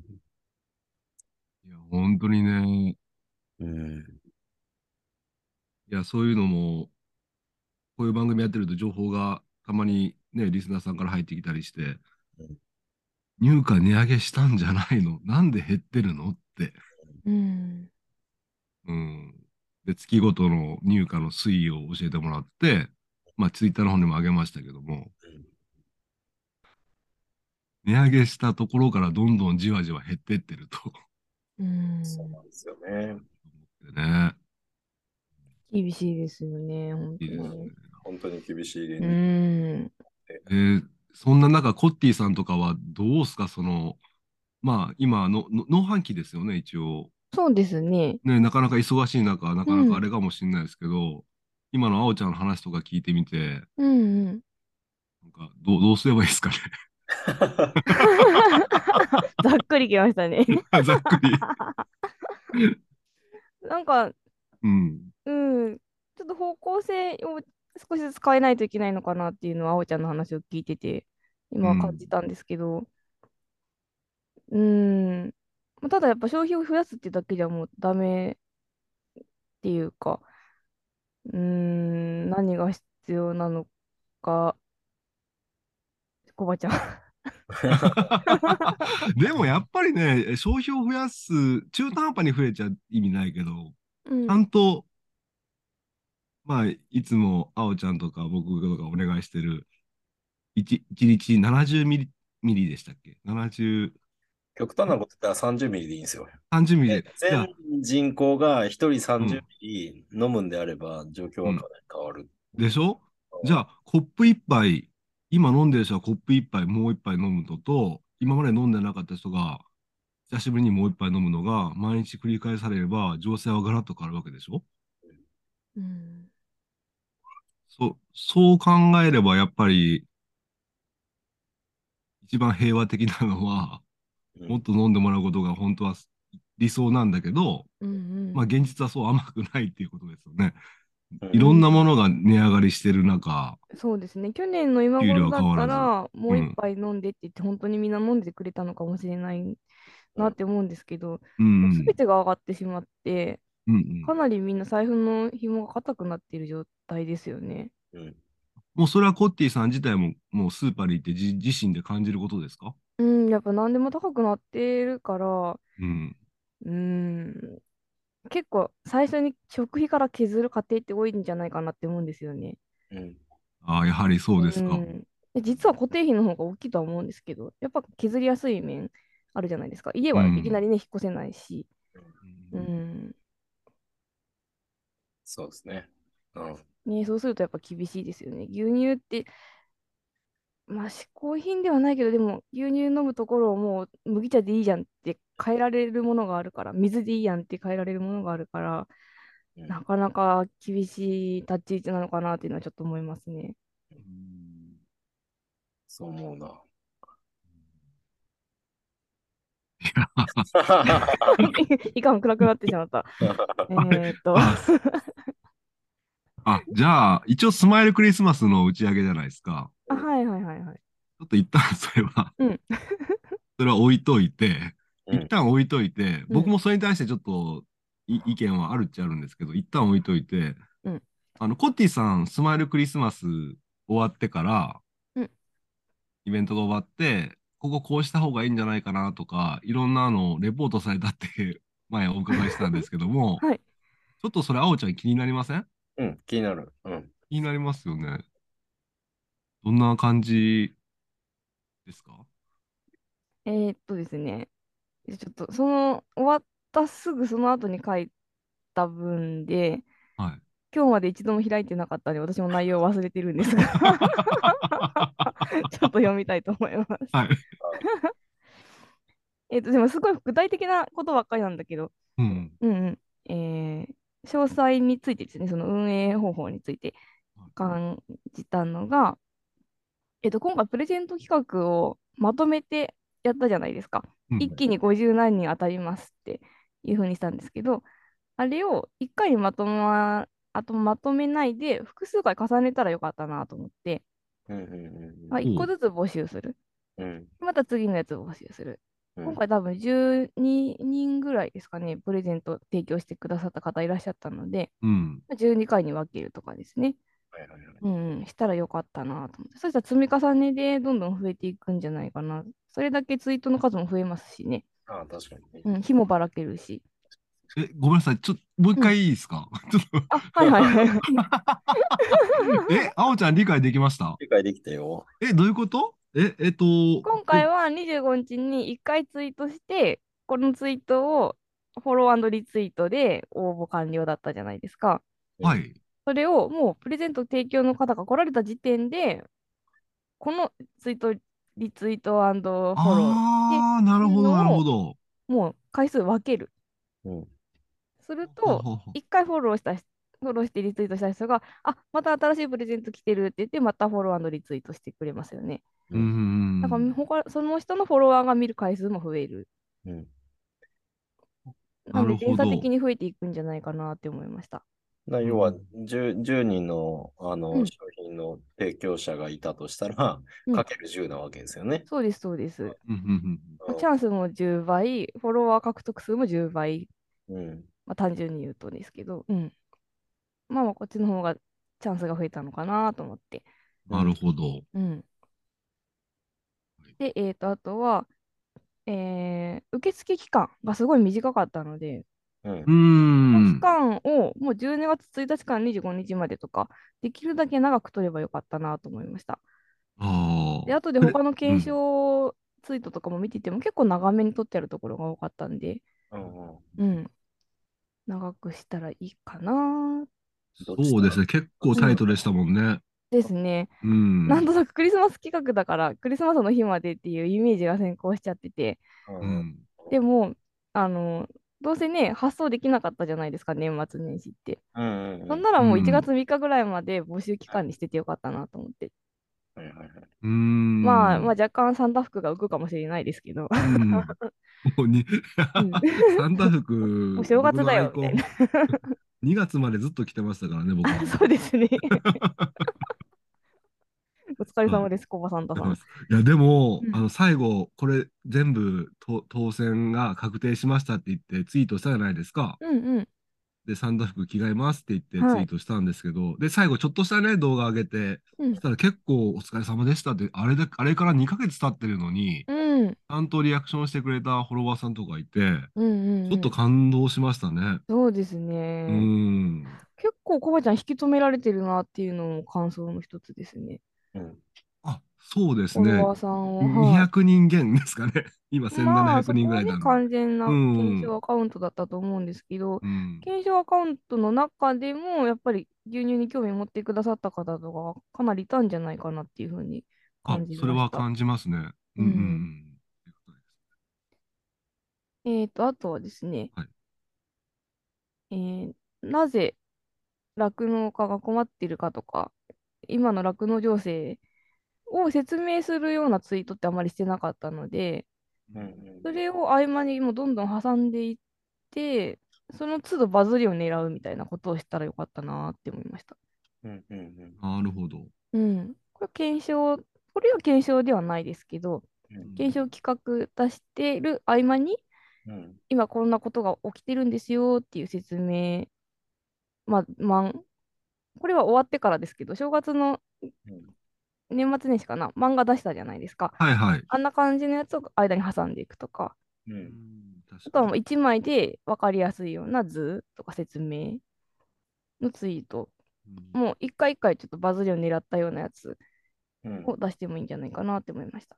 [1.90, 2.98] 本当にね、
[3.62, 4.04] うん。
[5.90, 6.90] いや、そういうのも、
[7.96, 11.98] こういう番組やってると情報がたまにね、リスナーさんから入ってきたりして
[12.40, 12.58] うん、
[13.40, 15.22] 入荷値上げしたんじゃないの？
[15.24, 16.30] なんで減ってるの？
[16.30, 16.74] って。
[17.26, 17.88] うん。
[18.88, 19.36] うん。
[19.86, 22.88] で、月ごとの入荷の推移を教えてもらって、
[23.38, 25.12] まあ、ツイッターの方にも上げましたけども、
[27.84, 30.78] 値上げしたところからどんどんじわじわ減ってってると
[31.60, 32.06] うん。
[32.06, 33.16] そうなんですよね。
[33.96, 34.36] ね。
[35.72, 37.72] 厳しいですよね、本当いいですねに。。
[38.04, 39.08] 本当に厳しい現う実。
[39.08, 39.92] ん。
[40.52, 40.84] えー
[41.14, 43.98] そんな中、コッティさんとかはどうすか、その、
[44.62, 47.12] まあ、今の、の農飯期ですよね、一応。
[47.34, 48.18] そうですね。
[48.24, 51.24] ね、なかなか忙しい中、なかなかあれかもしれないですけど、
[51.72, 54.42] 今のあおちゃんの話とか聞いてみて、うんうん。
[55.24, 56.56] なんかどう、どうすればいいですかね？
[59.44, 60.46] ざっくりきましたね。
[60.84, 61.32] ざっくり。
[63.62, 64.12] なんか、
[64.64, 65.12] うん。
[65.26, 65.32] う
[65.72, 65.78] ん、
[66.18, 67.40] ちょっと方向性を
[67.90, 71.06] 少しずつ変えないといけないのかなっていうのは、あおちゃんの話を聞いてて、
[71.52, 72.88] 今は感じたんですけど、
[74.52, 75.34] うん、
[75.82, 78.38] まあただやっぱ消費を増やすってだけじゃもうダメ
[79.20, 79.24] っ
[79.62, 80.20] ていうか、
[81.34, 83.68] うん、何が必要なの
[84.22, 84.56] か、
[86.36, 86.72] コバちゃん。
[89.16, 93.74] でもやっぱりね、消費を増やす、中途半端に増えちゃ意味ないけど、
[94.06, 94.86] うんちゃんと、
[96.44, 99.68] まあ、いつもあおちゃんとか僕とかお願いしてる、
[100.56, 102.10] 1, 一日70ミリ
[102.42, 103.94] ミリでしたっけ ?70、
[104.56, 106.28] 極端なこと言ったら30ミリでいいんですよ。
[106.52, 107.14] 30ミリで。
[107.18, 107.48] 全
[107.82, 112.30] 人口が1人う30んミリ飲むんであれば、状況はかなり変わる。
[112.58, 113.02] でしょ？
[113.44, 114.90] じゃあ、コップ一杯、
[115.30, 119.60] 今飲んでる人はコップ一杯、もう一杯飲むのと、今まで飲んでなかった人が、
[120.32, 124.64] 久しぶりにもう一杯飲むのが、毎日繰り返されれば、情勢はガラッと変わるわけでしょ？
[125.76, 126.30] うん
[127.70, 128.72] そう、そう考
[129.04, 130.06] えれば、やっぱり、
[132.24, 133.81] 一番平和的なのは、うん
[134.48, 135.96] もっと飲んでもらうことが本当は
[136.58, 138.34] 理想なんだけど、うんうん。
[138.34, 140.54] まあ現実はそう甘くないっていうことですよね。
[141.22, 141.36] うん。
[141.36, 144.34] いろんなものが値上がりしてる中、そうですね。
[144.34, 149.58] 去年の今頃だったらら、もううん一杯飲んでって言って、本当にみんな飲んでくれたのかもしれない
[150.16, 151.76] なって思うんですけど、うんうん。
[151.76, 154.06] すべてが上がってしまって、うんうん。
[154.06, 157.72] かなりみんな財布の紐が硬くなっている状態ですよね。
[157.94, 158.16] うん。
[158.76, 162.74] もうそれはコッティさん自体ももうスーパーに行ってじ自身で感じることですか？
[163.02, 166.16] うん、やっぱ何でも高くなってるから、うん。
[166.66, 167.60] うん、
[168.30, 172.58] 結構最初に食費から削る家庭って多いんじゃないかなって思うんですよね。
[172.92, 173.18] うん
[173.64, 174.80] ああ、やはりそうですか。
[174.80, 178.92] んで実は固定費の方が大きいとは思うんですけど、やっぱ削りやすい面
[179.34, 179.92] あるじゃないですか。
[179.94, 181.68] 家はうんいきなりね、引っ越せないし。
[182.52, 182.68] ううん
[183.10, 183.16] ん。
[185.26, 185.90] そうですね。
[186.36, 188.44] うんね、そうするとやっぱ厳しいですよね。
[188.50, 189.26] 牛乳って、
[190.68, 198.88] まあ、嗜好品ではないけど、でも牛乳飲むところをもう麦茶でいいじゃんって変えられるものがあるから、水でいいやんって変えられるものがあるから、
[199.58, 203.54] うんなかなか厳しい立ち位置なのかなっていうのはちょっと思いますね。
[205.88, 206.64] そう思うな。
[211.96, 213.06] いかん暗くなってしまった。
[213.70, 214.62] えーっと、あ
[216.44, 219.72] あ、じゃあ、一応スマイルクリスマスの打ち上げじゃないですか。
[219.92, 220.76] あはいはいはいはい。
[220.76, 222.62] ちょっと一旦それは、うんう
[223.60, 224.76] それは置いといて、
[225.12, 227.64] ん一旦置いといて、うん僕もそれに対してちょっと
[228.08, 231.04] い意見はあるっちゃあるんですけど、一旦置いといて、うん
[231.40, 234.82] あの、コッティさん、スマイルクリスマス終わってから、
[235.16, 235.32] うん
[236.26, 243.62] イベントが終わって、こここうした方がいいんじゃないかなとか、いろんなのレポートされたって前お伺いしたんですけども、 はい
[244.22, 245.66] ちょっとそれ、あおちゃん気になりません？
[245.98, 246.72] うん、気になる。
[246.86, 247.12] うん。
[247.28, 248.20] 気になりますよね。
[249.64, 250.76] どんな感じ
[251.86, 252.26] ですか？
[253.46, 254.50] えーっとですね、
[255.08, 258.12] ちょっとその終わったすぐその後に書い
[258.76, 259.84] た文で、
[260.16, 260.42] はい。
[260.76, 263.64] 今日まで一度も開いてなかったんで、私も内容を忘れてるんですが、
[265.72, 266.90] ちょっと読みたいと思います。
[267.12, 267.30] はい。
[269.50, 272.52] えっと、でもすごい具体的なことばっかりなんだけど、うん。
[272.62, 273.00] うんうん。
[273.34, 273.96] えー
[274.28, 276.94] 詳細についてですね、その運営方法について
[277.56, 279.18] 感じたのが、
[280.24, 284.04] えっと、今回プレゼント企画をまとめてやったじゃないですか。
[284.32, 286.40] うん一気に50何人当たりますって
[286.86, 287.84] いうふうにしたんですけど、
[288.38, 294.04] あれを一回にまとま、あとまとめないで複数回重ねたらよかったなと思って、
[294.48, 296.56] うんうんまあ、1個ずつ募集する。
[296.98, 297.28] うんうん。
[297.42, 298.80] また次のやつを募集する。
[299.18, 305.22] うん今回多分12人ぐらいですかね、プレゼント提供してくださった方いらっしゃったので、うん。
[305.36, 306.96] 12回に分けるとかですね。
[307.32, 309.58] はいはいはいうんうん、したらよかったなと思って。
[309.58, 312.44] そしたら積み重ねでどんどん増えていくんじゃないかな。
[312.72, 314.66] それだけツイートの数も増えますしね。
[314.88, 315.62] ああ、確かにね。
[315.66, 316.82] うん、日もばらけるし。
[317.58, 318.18] え、ごめんなさい。
[318.20, 320.04] ちょ、もう一回いいですか、ちょっと。
[320.10, 321.00] あ、はいはいはい。
[322.72, 324.16] え、あおちゃん理解できました？
[324.20, 325.06] 理解できたよ。
[325.22, 325.96] え、どういうこと？
[326.16, 331.36] え、えっと、今回は25日に1回ツイートして、このツイートを
[331.82, 335.02] フォローリツイートで応募完了だったじゃないですか。
[335.40, 335.74] はい。
[336.06, 339.24] それをもうプレゼント提供の方が来られた時点で、
[340.18, 341.14] このツイート、
[341.58, 344.96] リツイートフォロああ、なるほど、なるほど。
[345.30, 346.52] ー、もう回数分ける。
[347.06, 347.28] うん。
[348.02, 349.86] すると、ほうほうほう1回フォローした人
[350.22, 355.64] フォローしてリツイートした人が、あ、また新しいプレゼント来てるって言って、またフォローリツイートしてくれますよね。
[355.90, 356.62] うん。
[356.62, 359.48] だから他、その人のフォロワーが見る回数も増える。
[359.88, 360.08] うん。
[361.92, 364.64] なので、連鎖的に増えていくんじゃないかなって思いました。
[365.12, 365.54] な要は
[365.86, 371.84] 10、10人のあの、うん商品の提供者がいたとしたら、うんかける10なわけですよね。
[371.88, 372.76] そうです、そうです。
[373.80, 376.88] チャンスも10倍、フォロワー獲得数も10倍、
[377.30, 377.64] うん。
[377.86, 379.54] まあ、単純に言うとですけど、うん。
[380.50, 383.44] まあまあ、こっちの方がチャンスが増えたのかなと思って。
[383.90, 384.62] うんなるほど。
[384.74, 385.04] うん。
[386.98, 388.08] で、えっ、と、あとは、
[388.86, 392.06] えー受付期間がすごい短かったので、
[392.44, 392.66] うん
[393.44, 393.60] 期ん。
[393.60, 396.70] 間をもう12月1日から25日までとか、
[397.02, 399.40] できるだけ長く取ればよかったなと思いました。
[399.98, 400.06] あ
[400.66, 400.74] で、あ。
[400.74, 405.82] 後で他の検証ツイートとかも見てても結構長めに撮ってあるところが多かったんで、
[406.78, 407.12] うん。
[408.08, 410.06] 長くしたらいいかな
[410.54, 411.26] そうですね。
[411.26, 412.80] 結構タイトでしたもんね。
[413.12, 413.70] ですね。
[413.84, 414.28] うん。
[414.28, 419.68] なんとなくクリスマス企画だから、クリスマスの日までっていうイメージが先行しちゃってて、ううんん。
[419.90, 420.36] でも、
[420.74, 421.28] あの、
[421.62, 424.60] どうせね、発送できなかったじゃないですか、年末年始って。
[424.76, 428.92] うんうんそんならもううん1月3日ぐらいまで募集期間にしててよかったなと思って。
[429.56, 429.90] はいはいはい。
[430.24, 430.84] うん。
[430.84, 433.48] まあ、まあ若干サンタ服が浮くかもしれないですけど。
[433.52, 433.90] うん。
[433.92, 434.04] も
[434.78, 435.72] うに、うん
[436.18, 438.82] サンタ服、もう正月だよ僕のアイコン
[439.22, 441.06] み2 月までずっと着てましたからね、僕は。
[441.06, 441.70] そうですね。
[444.40, 445.74] お疲れ様です、コバサンタさん。
[445.74, 445.76] い
[446.10, 452.58] や、でも、うんあの、最後、これ全部と当選が確定しましたって言ってツイートしたじゃないですか。
[452.62, 453.08] うんうん。
[453.66, 465.40] で、サンタ服着替えますって言ってはいツイートしたんですけど、で、最後ちょっとしたね、動画上げて、うんそしたら結構お疲れ様でしたって、あれで、あれから2ヶ月経ってるのに、うんちゃんとリアクションしてくれたフォロワーさんとかいて、
[465.76, 466.30] うんうんうん。
[466.32, 467.80] ちょっと感動しましたね。
[467.88, 468.88] そうですうね。
[469.00, 469.64] ん。
[469.98, 473.80] 結構コバちゃん引き止められてるなっていうのも感想の一つですね。
[474.16, 474.38] うん
[474.84, 475.92] あ、そうですね。
[475.92, 476.58] フォロワーさんを。
[476.60, 478.14] はい200人減ですかね。
[478.52, 479.80] 今まあ、1700そこはね、人ぐらいなの。
[479.82, 483.22] 完全なうん検証アカウントだったと思うんですけど、うん。
[483.22, 489.86] 検証アカウントの中でも、やっぱり牛乳に興味持ってくださった方とかがかなりいたんじゃないかなっていうふうに
[490.24, 490.62] あ感じました。
[490.62, 491.72] それは感じますね。
[491.96, 492.78] うんうん
[495.26, 495.32] うん。
[495.42, 496.68] えーと、あとはですね、はい
[498.32, 499.56] えーなぜ
[500.36, 502.32] 酪農家が困っているかとか、
[502.88, 504.20] 今の酪農情勢
[504.88, 508.06] を説明するようなツイートってあまりしてなかったので、
[509.04, 511.18] それを合間にもうどんどん挟んでいっ
[511.72, 512.20] て、
[512.58, 516.18] その都度バズりを狙うみたいなことをしたらよかったなって思いました。
[516.64, 518.06] うんうんうんなるほど。
[518.34, 518.76] うん。
[518.94, 519.78] これ検証、
[520.14, 524.78] これは検証ではないですけど、うん検証企画出してる合間に、
[525.28, 528.66] うん今こんなことが起きてるんですよっていう説明、
[529.66, 530.44] まあ、まん、
[531.20, 533.76] これは終わってからですけど、正月のうん
[534.30, 536.34] 年末年始かな、漫画出したじゃないですか。
[536.38, 536.84] はいはい。
[536.88, 539.16] あんな感じのやつを間に挟んでいくとか、
[539.48, 539.72] うん
[540.44, 543.98] あとはもう1枚で分かりやすいような図とか説明
[545.02, 545.70] のツイート、
[546.34, 548.78] もう一回一回ちょっとバズりを狙ったようなやつ
[549.44, 551.36] うんを出してもいいんじゃないかなって思いました。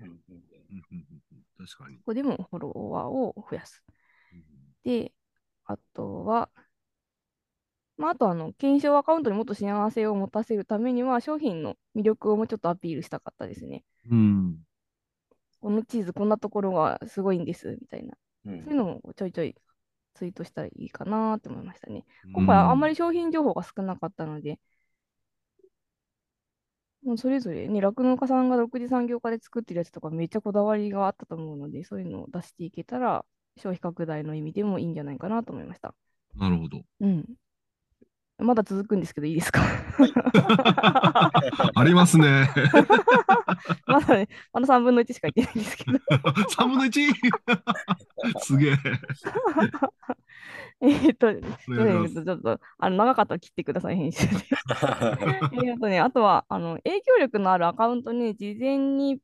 [0.00, 0.34] うんうんう
[0.74, 1.04] んうん
[1.58, 1.96] うん確かに。
[1.98, 3.82] ここでもフォロワーを増やす。
[4.82, 5.12] で、
[5.66, 6.48] あとは、
[8.00, 13.84] まあ、あとあの、検証アカウントにもっと幸せを持たせるためには、商品の魅力をもうちょっとアピールしたかったですね。
[14.10, 14.56] うん。
[15.60, 18.16] このチーズこんなところがすごいんです、みたいな。
[18.46, 19.54] うんそういうのもちょいちょい
[20.14, 22.06] ツイートしたらいいかなって思いましたね。
[22.32, 24.58] 今回あんまり商品情報が少なかったので、
[27.02, 35.94] もうそれぞれね、酪農家さんが独自産業化で作ってるやつとかめっちゃこだわりがあったと思うので、そういうのを出していけたら、消費拡大の意味でもいいんじゃないかなと思いました。
[36.36, 36.82] なるほど。
[37.00, 37.24] うん。
[38.42, 39.60] まだ続くんですけど、いいですか？
[41.74, 42.48] ありますね。
[43.86, 45.98] まだね、まだ3分の1しか言ってないんですけど。
[46.56, 47.12] 3分の 1?
[48.40, 48.76] すげえ。
[50.82, 54.32] えーっと、ちょっと、あの、長かったら切ってください、編集で。
[54.32, 59.18] えーっとね、あとは、あの、影響力のあるアカウントに事前に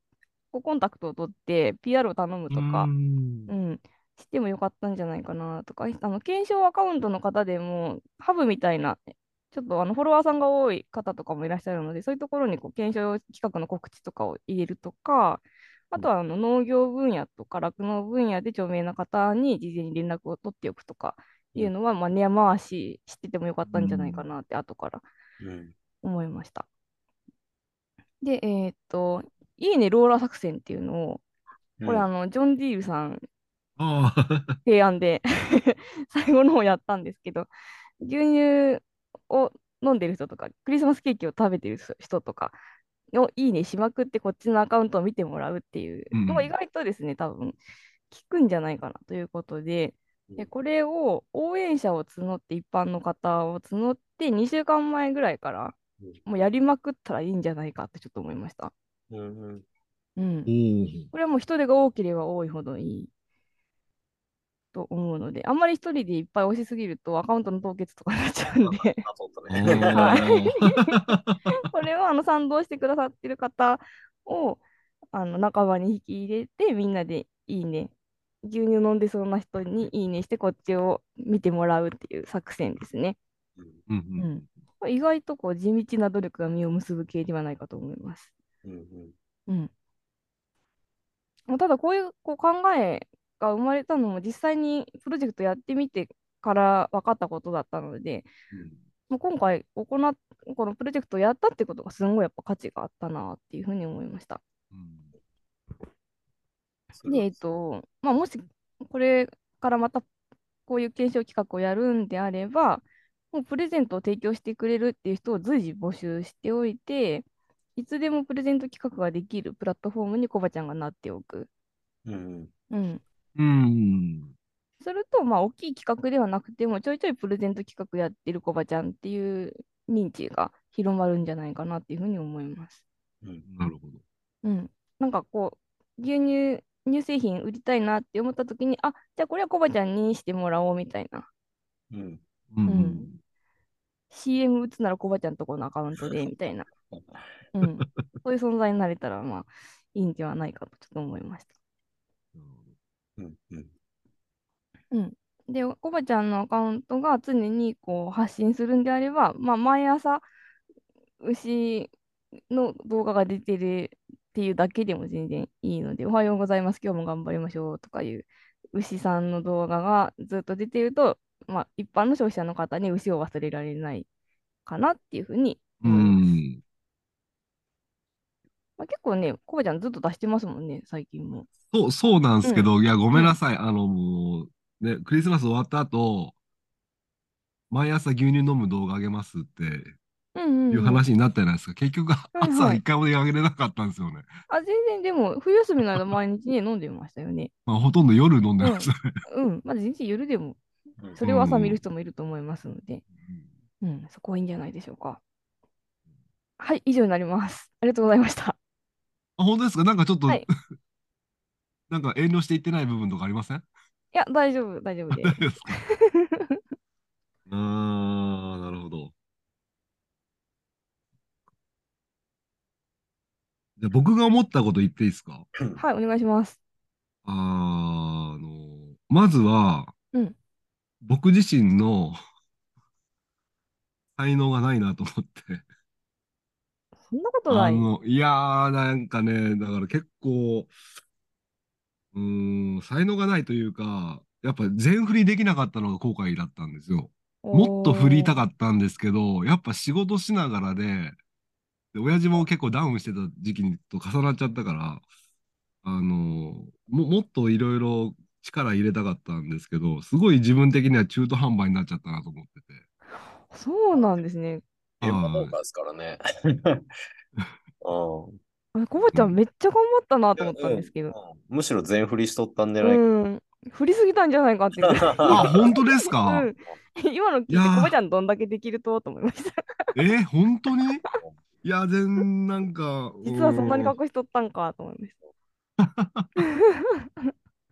[0.52, 3.80] こうコンタクトを取って PR を頼むとかうー、んうん、
[4.18, 8.98] してもよかったんじゃないかなとか、あの、検証アカウントの方でも、ハブみたいな、
[9.50, 15.40] ちょっとあのフォロワーさんが多い方とかもいらっしゃるので、そういうところにこう検証企画の告知とかを入れるとか、
[15.90, 21.14] あとはあの農業分野とか酪農分野で著名な方に事前に連絡を取っておくとか
[21.54, 25.02] いうのは、まあ、根回ししててもよかったんじゃないかなって後から
[25.40, 25.72] うん。
[26.02, 26.66] 思いました。
[28.22, 29.22] で、えーっと、
[29.56, 31.20] いいねローラ作戦っていうのを、
[31.84, 33.20] これあの、ジョン・ディールさん
[34.64, 35.22] 提案で。
[36.10, 37.48] 最後の方やったんですけど、
[38.00, 38.82] 牛乳
[39.28, 42.52] を飲んでる人とか、クリスマスケーキを食べてる人とか
[43.14, 47.58] をいいねしまくって、こっちのアカウントを見てもらうっていうのがうん意外とですね、多分効
[48.28, 49.94] くんじゃないかなということで、
[50.36, 56.12] でこれを応援者を募って、一般の方を募って、2週間前ぐらいからうん。
[56.24, 58.72] もうやりまくったらいいんじゃないかってちょっと思いました。
[59.10, 59.64] うん
[60.16, 60.44] うん。
[61.10, 63.08] これはもう人手が多ければ多いほどいい
[64.76, 68.78] と思うので、あんまり一人でいっぱい押しすぎるとアカウントの凍結とかになっちゃうんで、
[71.72, 73.80] これはあの賛同してくださってる方
[74.26, 74.58] を
[75.12, 77.88] あの仲間に引き入れて、みんなでいいね、
[78.44, 83.16] 牛乳飲んでそうな人にいいねして、こっちを見てもらうっていう作戦ですね。
[83.56, 83.64] うん。
[83.88, 84.42] うんうん。
[84.78, 88.30] これ意外とこう地道な努力が実を結ぶ系ではないかと思います。
[88.66, 89.10] うんうん。
[89.46, 89.70] うん。
[91.46, 93.08] まあただ、こういうこう考え
[93.38, 96.08] が生まれたのも実際にプロジェクトやってみて
[96.40, 98.24] から分かったことだったので、
[99.08, 104.40] もう今回行っこのプロジェクトをやったってことがすごいやっぱ価値があったなっていうふうに思いました。
[104.72, 105.06] うん
[107.04, 108.40] で、えっと、まあ、もし
[108.90, 109.28] これ
[109.60, 110.02] からまた
[110.64, 112.82] こういう検証企画をやるんであれば、
[113.32, 117.24] もうプレゼントを提供してくれるっていう人を随時募集しておいて、
[117.76, 121.48] いつでもプレゼント企画ができるプラットフォームにコバちゃんがなっておく。
[122.06, 123.02] うんうん。
[123.38, 124.36] うん。
[124.82, 129.52] すると、まあ、大きい企画ではなくても、ちょいちょいプレゼント企画やってるコバちゃんっていう
[129.88, 132.84] 認知が広まるんじゃないかなっていうふうに思います。
[133.22, 133.98] うんなるほど。
[134.44, 134.70] うん。
[134.98, 135.58] なんかこ
[135.98, 141.28] う、牛乳、乳製品売りたいなって思った時に、あ、じゃあこれはコバちゃんにしてもらおうみたいな。
[141.92, 142.20] うん
[142.56, 143.20] ううんん。
[144.10, 146.64] CM 打つならコバちゃんとこのアカウントで、みたいな。
[147.54, 147.78] うん。
[148.24, 149.46] そういう存在になれたら、まあ、
[149.94, 151.65] いいんではないかとちょっと思いました。
[153.18, 153.38] うん
[154.90, 155.12] うん。
[155.48, 160.20] で、コバちゃんのアカウントが常にこう発信するんであれば、まあ、毎朝、
[161.20, 161.90] 牛
[162.50, 168.26] の動画が出てるっていうだけでも全然いいので、おはようございます、今日も頑張りましょうとかいう
[168.72, 174.06] 牛さんの動画がずっと出てると、まあ、一般の消費者の方に牛を忘れられない
[174.64, 176.40] かなっていうふうにう思います。
[178.78, 178.80] ん。
[178.80, 181.46] まあ、結構ね、コバちゃんずっと出してますもんね、最近も。
[181.72, 183.56] そう、そうなんですけど、いや、ごめんなさい。
[183.56, 184.46] あの、も
[184.80, 186.34] う、ね、クリスマス終わった後、
[187.70, 189.96] 毎朝牛乳飲む動画あげますって
[190.34, 190.84] うんうん、いううん。
[190.84, 191.74] 話になったじゃないですか。
[191.74, 194.22] 結局、はいはい朝一回もあげれなかったんですよね。
[194.48, 197.52] あ、全然でも、冬休みの間毎日ね、飲んでましたよね。
[197.64, 199.14] まあ、ほとんど夜飲んでましたね。
[199.36, 199.62] うん。
[199.64, 200.56] まあ、全然夜でも、うん
[201.14, 203.02] それを朝見る人もいると思いますので、
[203.82, 205.20] うん、そこはいいんじゃないでしょうか。
[206.58, 207.70] はい、以上になります。
[207.80, 208.56] ありがとうございました。
[209.38, 209.84] あ、本当ですか？
[209.84, 210.46] なんかちょっと、はい
[211.88, 213.58] なんか遠慮して言ってない部分とかありません？
[213.58, 213.60] い
[214.12, 215.72] や、大丈夫、大丈夫で大丈夫ですか？
[217.50, 219.12] あー、なるほど。
[223.78, 225.44] じゃあ僕が思ったこと言っていいですか？
[225.54, 225.64] す。
[225.76, 226.60] はい、お願いします。
[227.24, 230.34] あーあの、まずは、うん
[231.02, 232.14] 僕自身の
[234.16, 235.42] 才能がないなと思って。
[237.16, 237.74] そんなことない？
[238.04, 240.66] いやー、なんかね、だから結構、
[242.14, 247.10] うーん、才能がないというか、やっぱ全振りできなかったのが後悔だったんですよ。
[247.42, 251.12] もっと振りたかっったんですけど、やっぱ仕事しながらで、
[251.94, 255.00] で、親父も結構ダウンしてた時期にと重なっちゃったから、
[255.84, 262.66] あの、も、もっといろいろ力入れたかったんですけど、すごい自分的には中途半端になっちゃったなと思ってて。
[263.50, 263.56] た。
[263.56, 264.60] そうなんですね。
[265.10, 266.18] 現場農はい家ですからね。
[266.44, 266.62] うん
[267.84, 271.36] あコバちゃんめっちゃ頑張ったなと思ったんですけど。
[271.48, 273.00] むしろ全振りしとったんじゃないか。
[273.00, 273.42] うん。
[273.70, 274.86] 振りすぎたんじゃないかっていう。
[274.92, 276.42] あ、本当ですか？
[276.42, 276.56] うん。
[277.14, 279.64] 今の聞いて、コバちゃんどんだけできるとと思いました。
[279.96, 280.84] えー、本当に？
[281.62, 285.14] いや、全なんか、実はそんなにうん隠しとったんかと思いまし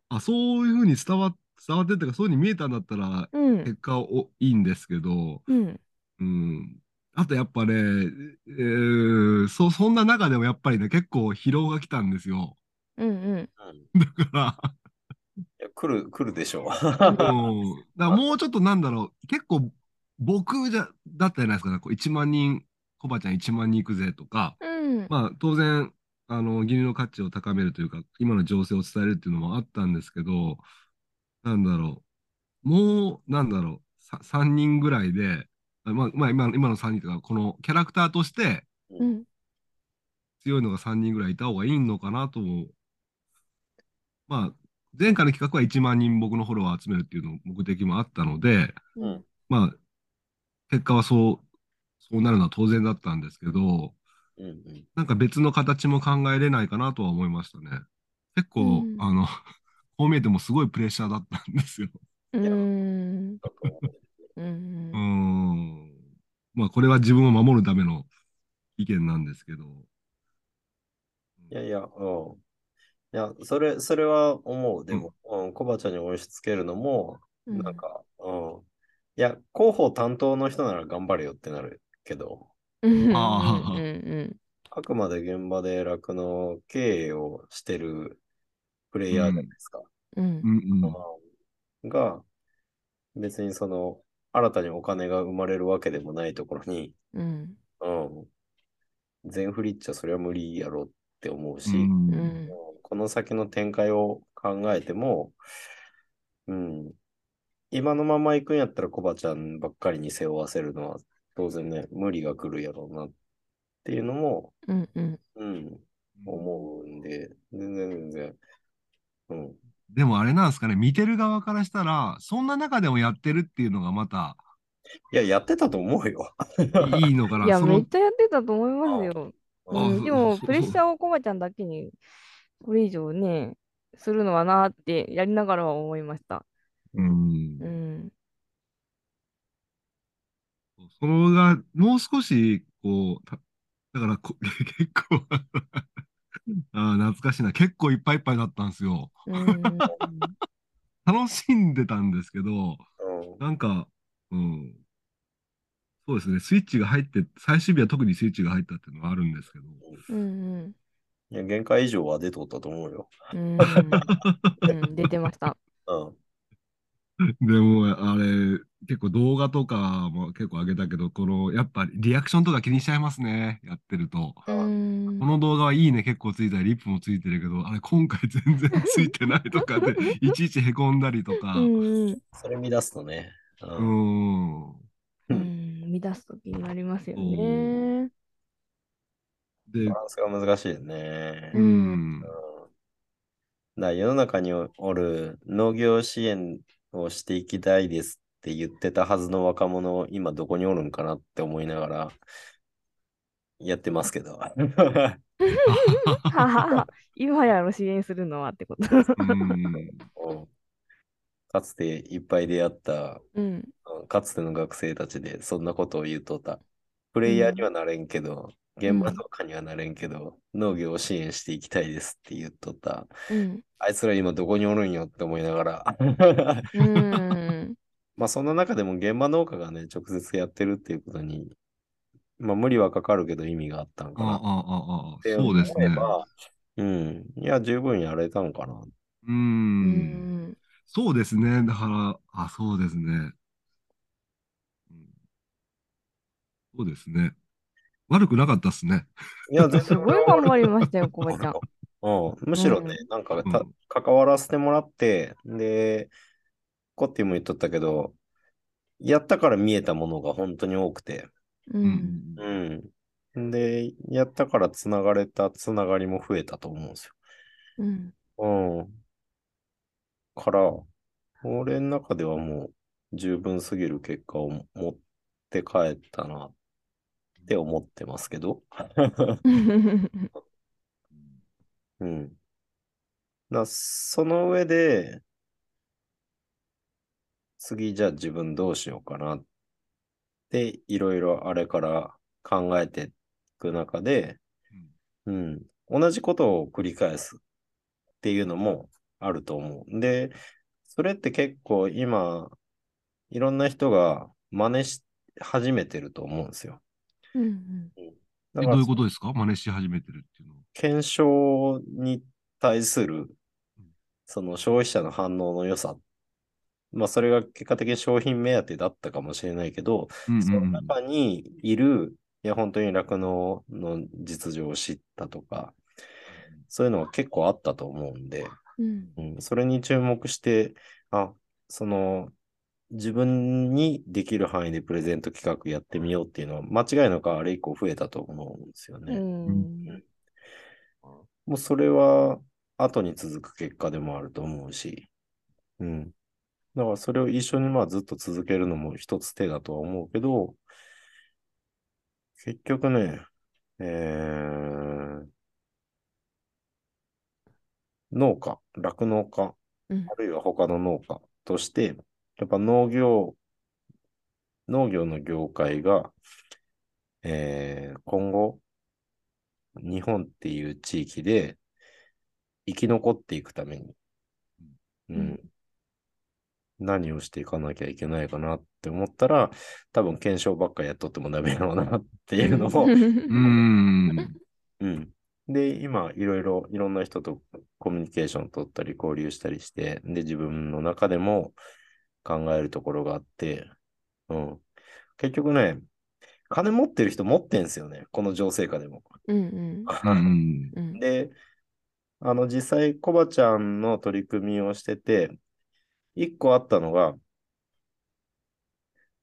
[0.08, 1.34] あ、そういうふうに伝わ
[1.66, 3.38] 伝わってってか、そういうふうに見えたんだったら、た。
[3.38, 3.58] うん。
[3.58, 5.80] 結果おいいんですけど、うん。
[6.20, 6.80] うん。
[7.16, 12.57] あとやっぱね、えーそ、そんな中でもやっぱりね、結構疲労が来たんですよ。
[12.96, 13.50] うんうん。
[13.59, 14.74] うんだから、
[15.61, 16.66] いや来る、来るでしょう。
[17.09, 17.12] う
[17.77, 17.81] ん。
[17.81, 19.70] だから もうちょっとなんだろう、結構
[20.18, 22.64] 僕じゃ、だったじゃないですか、ね、こう1万人、
[22.98, 24.66] コバちゃん1万人行くぜとか、う
[25.03, 25.09] ん。
[25.09, 25.92] まあ当然、
[26.29, 30.59] あの、義理の価値を高めるというか、今の情勢を伝えるっていうのもあったんですけど、
[31.44, 32.05] なんだろ
[32.64, 35.53] う、もう、なんだろう、さ3人ぐらいで、あ
[35.84, 39.24] まあ、まあ、今今の3人というか、このキャラクターとしてうん。
[40.42, 42.66] 強いのが3人ぐらいいた方がいいのかなとも、
[44.28, 44.54] まあ、
[44.98, 49.76] 前回の企画は1万人僕のフォロワー集めるっていうの目的もあったので、うんまあ、
[50.70, 51.56] 結果はそう、
[51.98, 53.94] そうなるのは当然だったんですけど、
[54.36, 57.70] うんうんなんか別の形も考えれないかなとは思いましたね。
[58.36, 59.26] 結構、うんあの、
[59.96, 61.88] こう見えてもすごいプレッシャーだったんですよ。
[62.32, 63.38] うーん。
[64.36, 64.42] う
[64.92, 64.96] う。
[64.98, 65.90] うん。
[66.54, 68.04] まあ、これは自分を守るための
[68.76, 69.64] 意見なんですけど。
[71.50, 72.42] いやいや、うん。
[73.14, 74.84] いや、それ、それは思う。
[74.86, 78.58] でも、うん、コバちゃんに押し付けるのも、うんなんか、うん。
[79.16, 82.48] いや、広報担当の人なら頑張れよってなるけど、
[82.82, 83.16] うん。
[83.16, 84.36] あーうんうん
[84.70, 88.20] あくまで現場で楽の経営をしてる
[88.90, 89.82] プレイヤーじゃないですか。
[90.16, 90.40] うん。
[90.42, 90.84] うんうん。
[90.84, 92.24] うんが、
[93.16, 94.02] 別にその、
[94.34, 97.56] 新たにお金が生まれるわけでもないところに、うん。
[97.80, 99.30] うん。
[99.30, 100.88] 全振りっちゃそれは無理やろっ
[101.20, 102.48] て思うし、うんうん。
[102.82, 105.32] この先の展開を考えても、
[106.48, 106.92] うん。
[107.70, 110.98] 今のまま行くんやったらコバちゃんばっかりに背負わせるのは
[111.36, 113.12] 当然ね、無理が来るやろうなっ
[113.84, 115.20] ていうのも、うんうん。
[115.36, 115.80] うん、
[116.26, 118.36] 思うんで、全然全然、
[119.28, 119.54] うん。
[119.90, 124.36] でもあれなんですかね、見てる側からしたら、そんな中でもやってるっていうのがまた
[125.12, 126.34] いや、やってたと思うよ。
[126.98, 127.46] いいのかな。
[127.46, 129.32] いや、そのめっちゃやってたと思いますよ。
[129.66, 131.90] うあうん、でも、プレッシャーをコバちゃんだけに、
[132.64, 133.56] これ以上ね、
[133.96, 136.44] するのはなってやりながらは思いました。
[136.94, 137.66] うんう。
[137.66, 138.10] ん。
[141.00, 143.38] それが、もう少し、こう、た
[143.94, 144.36] だからこ、
[144.78, 145.24] 結構
[146.72, 147.52] あー懐かしいな。
[147.52, 149.10] 結構いっぱいいっぱいだったんですよ。
[149.26, 149.84] うん。
[151.06, 153.88] 楽しんでたんですけど、うんなんか、
[154.30, 154.74] うん。
[156.06, 156.40] そうですね。
[156.40, 159.64] スイッチが入って、最終日は特にスイッチが入ったっていうのはあるんですけど。
[160.08, 160.74] うん。
[161.30, 163.08] いや、限界以上は出とったと思うよ。
[163.32, 164.16] うん。
[164.62, 164.96] うん。
[164.96, 165.56] 出てました。
[165.86, 166.18] うん。
[167.40, 169.76] でも、あれ、結構動画とか
[170.10, 173.60] も結構上げたけど、この、やっぱリアクションとか気にしちゃいますね。
[173.64, 174.34] やってると。
[174.46, 175.27] うんこ。
[175.27, 181.55] の動画はいいね結構ついたり、リップもついてるけど、あれ今回全然ついてないとかで、 いちいちへこんだりとか。
[181.55, 182.20] ううんん。
[182.33, 183.33] それ乱すとね。
[183.77, 183.83] う。
[183.83, 184.85] ーん。
[185.29, 186.00] うん。
[186.00, 188.11] 乱すときになりますようね。
[189.68, 191.53] でバ、ランスが難しいよね。
[191.53, 192.31] ううんん。
[193.79, 196.61] だ世の中におる農業支援
[196.92, 202.12] をしていきたいですって言ってたはずの若者、今どこにおるんかなって思いながら
[203.64, 204.38] やってますけど。
[207.16, 208.88] 今やろ支援するのはってこと。
[208.94, 209.05] うん。
[209.50, 210.48] うん
[211.55, 213.44] かつていっぱい出会った、うん。
[213.44, 213.64] うん
[214.09, 216.61] かつての学生たちでそんなことを言うとった。
[217.12, 223.07] プレイヤーにはなれんけど、現場とかにはなれんけど、農業を支援していきたいですって言っとった。
[223.31, 223.62] うん。
[223.79, 225.96] あいつら今どこにおるんよって思いながら。
[226.74, 227.74] うん。
[228.16, 231.57] まあそんな中でも現場農家がね、直接やってるっていうことに、
[232.44, 235.87] まあ無理はかかるけど意味があったんかなっああ、ああ、ああ、てそうですね。
[236.76, 237.24] うん。
[237.37, 238.74] いや、十分やれたのかな。
[238.74, 239.33] う。
[239.33, 240.57] うんん。
[240.87, 241.62] そうですね。
[241.64, 243.33] だから、あ、そうですね。
[244.90, 245.07] うん
[246.77, 247.35] そうですね。
[248.08, 249.06] 悪くなかったっすね。
[249.50, 251.54] いや、全 すごい頑張りましたよ、コバちゃん。
[252.02, 256.10] うん、むしろね、うなんかたうん関わらせてもらって、で、
[256.96, 258.14] コッティも言っとったけど、
[259.00, 261.29] やったから見えたものが本当に多くて、
[261.69, 261.79] う。
[261.83, 262.44] うんん。
[263.35, 263.50] うん。
[263.50, 267.10] で、やったからつながれたつながりも増えたと思うんです
[267.79, 268.12] うん。
[268.38, 268.44] よ。
[268.79, 269.04] うん。
[270.35, 270.60] から、
[271.44, 272.67] 俺の中ではも
[273.12, 274.96] う十分すぎる結果を持っ
[275.50, 276.54] て帰ったなっ
[277.48, 278.62] て思ってますけど。
[282.00, 282.37] うん。
[283.50, 285.23] だその上で、
[287.58, 289.44] 次じゃあ自分どうしようかなっ
[290.55, 293.07] て、いろいろあれから考えてい
[293.59, 294.38] く中で、
[295.27, 297.40] うん、同じことを繰り返すっ
[298.21, 298.88] ていうのも
[299.19, 300.00] あると思う。
[300.00, 300.31] で、
[300.87, 302.48] それって結構今、
[303.31, 305.02] いろんな人が真似し
[305.40, 306.81] 始めてると思うんですよ。
[307.35, 307.90] うんうん
[308.55, 309.33] どういうことですか？
[309.33, 310.61] 真似し始めてるっていうのは。
[310.75, 312.23] 検証に
[312.61, 313.27] 対する
[313.77, 313.87] うん、
[314.27, 315.96] その消費者の反応の良さ。
[316.94, 325.74] まあ、それが結果的に商品目当てだったかもしれないけど、うんうんそのうん中にいる、いや、本当に酪農の実情を知ったとか、
[326.68, 328.46] そういうのは結構あったと思うんで、
[328.78, 330.74] うんうん、それに注目して、
[331.10, 331.32] あ、
[331.68, 332.30] その、
[332.90, 339.16] 自分にできる範囲でプレゼント企画やってみようっていうのは、間違いなくあれ以降増えたと思うんですようね。
[339.18, 340.04] ん
[341.46, 342.38] もうそれは
[342.76, 345.08] 後に続く結果でもあると思うし、
[345.80, 346.10] うん。
[346.77, 350.54] だからそれを一緒にまあずっと続けるのも一つ手だとは思うけど、
[352.44, 353.20] 結局ね、
[353.79, 355.27] えー、
[358.12, 359.54] 農家、酪農家、
[359.90, 360.06] うん。
[360.10, 361.96] あるいは他の農家として、
[362.38, 363.37] やっぱ農業、
[364.68, 366.12] 農業の業界が、
[367.22, 368.60] えー今後、
[369.77, 371.56] 日本っていう地域で
[372.66, 373.94] 生き残っていくために、
[375.08, 375.16] うん。
[375.18, 375.50] うん
[376.79, 379.50] 何をしていかなきゃいけないかなって思ったら、
[379.92, 384.37] 多分検証ばっかりやっとってもダメだろうなっていうのも、うーん。
[384.81, 385.10] うん。
[385.48, 387.42] で、今、いろいろ、いろんな人と
[387.79, 391.52] コミュニケーション取ったり、交流したりして、で、自分の中でも
[392.22, 393.70] 考えるところがあって、
[394.29, 394.60] うん。
[395.16, 395.79] 結局ね、
[396.48, 398.04] 金持ってる人持ってんすよね。
[398.10, 399.02] この情勢下でも。
[399.29, 401.31] うんうんうんうんうんで、
[402.20, 405.31] あの、実際、コバちゃんの取り組みをしてて、
[406.17, 407.15] 一個あったのが、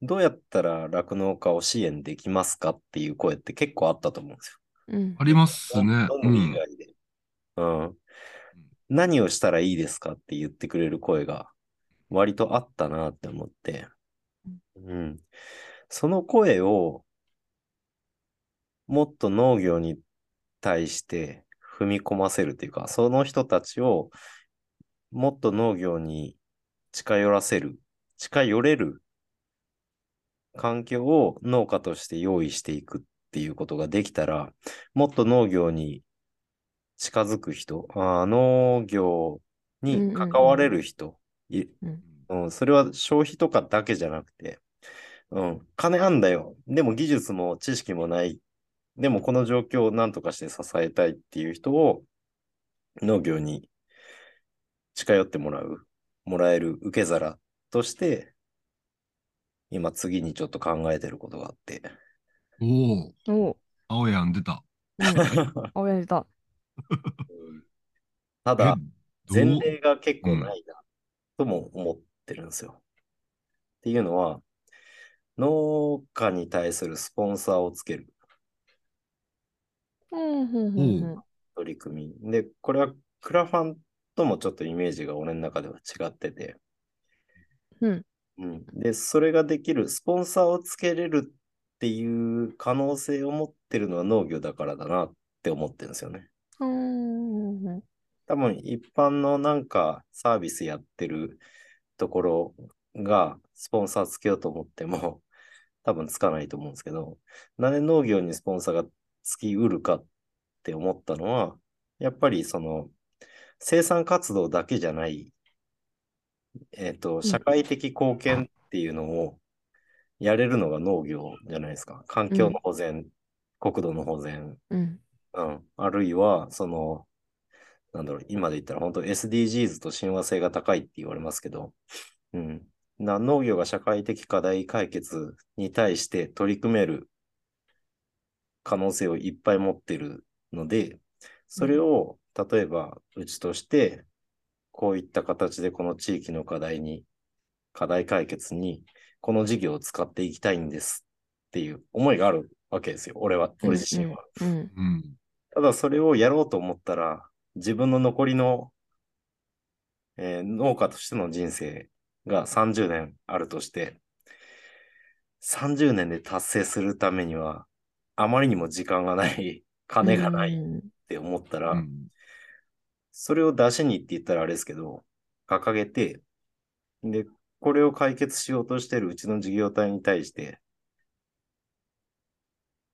[0.02, 4.58] どうやったら酪農家を支援できますかっていう声って結構あったと思うんですよ。
[4.88, 6.08] うんありますね。
[6.08, 6.54] どの以うん。
[6.54, 6.96] 外で。
[7.58, 7.98] うん。
[8.90, 11.50] 何をしたらいいですかって言ってくれる声が
[12.10, 13.88] 割とあったなって思って。
[14.78, 15.18] うん。
[15.90, 17.06] その声を
[18.88, 20.00] もっと農業に
[20.62, 21.46] 対して
[21.80, 24.10] 踏み込ませるというか、その人たちを
[25.12, 26.38] もっと農業に
[26.92, 27.80] 近寄らせる、
[28.18, 29.02] 近寄れる
[30.56, 34.52] 環境を農家として用意していくっていうことができたら、
[34.94, 36.04] もっと農業に
[36.98, 39.42] 近づく人、あー農業
[39.82, 41.18] に関われる人、
[42.30, 44.60] うん、それは消費とかだけじゃなくて、
[45.32, 46.56] うん、金あんだよ。
[46.68, 48.40] でも技術も知識もない。
[48.98, 52.04] でもこの状況を何とかして支えたいっていう人を
[53.02, 53.70] 農業に
[54.94, 55.86] 近寄ってもらう、
[56.26, 57.38] もらえる受け皿
[57.70, 58.34] として、
[59.70, 61.82] 今次にちょっと考えてることがあって。
[62.62, 63.58] おお、おう
[63.88, 64.64] 青やん出た。
[65.00, 65.06] うん
[65.74, 66.28] 青や出た
[68.44, 70.82] ただ、え前例が結構ないな、
[71.38, 72.82] とも思ってるんですよ。
[72.82, 72.82] っ
[73.82, 74.42] ていうのは、
[75.38, 78.14] 農家に対するスポンサーをつける
[80.12, 81.24] うんうんうん
[81.56, 82.32] 取り組み。
[82.32, 83.78] で、これはクラファン
[84.22, 86.56] ともちょっとイメージが俺の中では違ってて、
[87.82, 88.06] うん
[88.38, 88.66] うん。
[88.74, 96.30] で、それができる、スポンサーをつけれるっていう可能性を持ってるのは農業だからだなって思ってるんですよね。
[96.60, 97.82] うんうん
[98.28, 101.38] 多分一般のなんかサービスやってる
[101.98, 102.56] ところ
[102.96, 105.22] がスポンサーつけようと思っても
[105.84, 107.18] 多分つかないと思うんですけど、
[107.58, 108.86] なんで農業にスポンサーが
[109.24, 110.06] つきうるかっ
[110.64, 111.58] て思ったのは、
[112.00, 112.90] やっぱりその
[113.64, 115.32] 生産活動だけじゃない、
[116.74, 119.38] えっと、社会的貢献っていうのを
[120.20, 122.04] やれるのが農業じゃないですか。
[122.08, 123.06] 環境の保全、
[123.60, 125.00] 国土の保全、うん
[125.34, 125.64] うん。
[125.78, 127.06] あるいは、その、
[127.94, 131.74] なんだろう、今で言ったら本当 SDGs と親和性が高いって言われますけど、
[132.34, 132.62] うん。
[133.00, 137.10] な農業が社会的課題解決に対して取り組める
[138.64, 141.00] 可能性をいっぱい持ってるので、
[141.48, 144.06] それを、例えば、うちとして、
[144.72, 147.04] こういった形でこの地域の課題に、
[147.74, 148.84] 課題解決に、
[149.20, 151.06] この事業を使っていきたいんです
[151.48, 153.16] っていう思いがあるわけですよ。
[153.18, 154.24] 俺は、俺自身は。
[154.42, 155.04] うんうん。
[155.54, 157.24] ただそれをやろうと思ったら、
[157.56, 158.72] 自分の残りの、
[160.18, 161.90] えー農家としての人生
[162.28, 164.00] が30年あるとして、
[165.42, 167.66] 30年で達成するためには、
[168.16, 172.08] あまりにも時間がない、金がないって思ったら、うん
[173.12, 175.04] それを出しにって言ったらあれですけど、
[175.48, 176.22] 掲げて、
[177.04, 177.26] で、
[177.60, 180.60] これを解決しようとしてるうちの事業体に対して、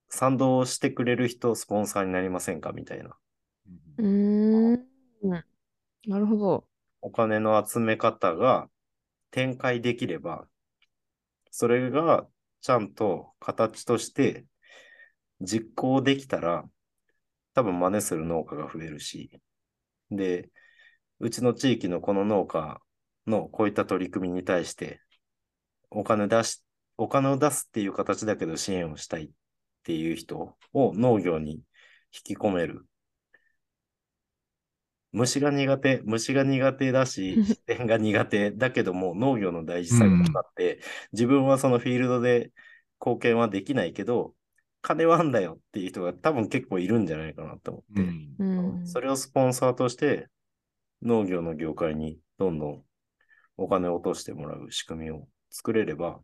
[0.09, 3.17] 賛同してくれる人、スポンサーになりませんかみたいな。
[3.97, 4.87] うーん。
[6.07, 6.67] なるほど。
[7.01, 8.69] お金の集め方が
[9.31, 10.47] 展開できれば、
[11.51, 12.27] それが
[12.61, 14.45] ちゃんと形として
[15.41, 16.65] 実行できたら、
[17.53, 19.41] 多分真似する農家が増えるし、
[20.11, 20.49] で、
[21.19, 22.81] うちの地域のこの農家
[23.25, 25.01] のこういった取り組みに対して、
[25.89, 26.63] お金出し、
[26.97, 29.29] お金を出すっていう形だけど支援をしたいっ
[29.83, 31.53] ていう人を農業に
[32.13, 32.85] 引き込める。
[35.11, 40.81] 虫が苦手、虫が苦手だし、 視点が苦手だけども農業の大事さが分かって、
[41.11, 42.51] 自分はそのフィールドで
[42.99, 44.35] 貢献はできないけど、
[44.87, 48.01] 金はあんだよっていう人が多分結構いるんじゃないかなと思って、
[48.39, 48.87] うんうん。
[48.87, 50.27] それをスポンサーとして
[51.01, 52.83] 農業の業界にどんどん
[53.57, 56.19] お金を落としてもらう仕組みを作れれば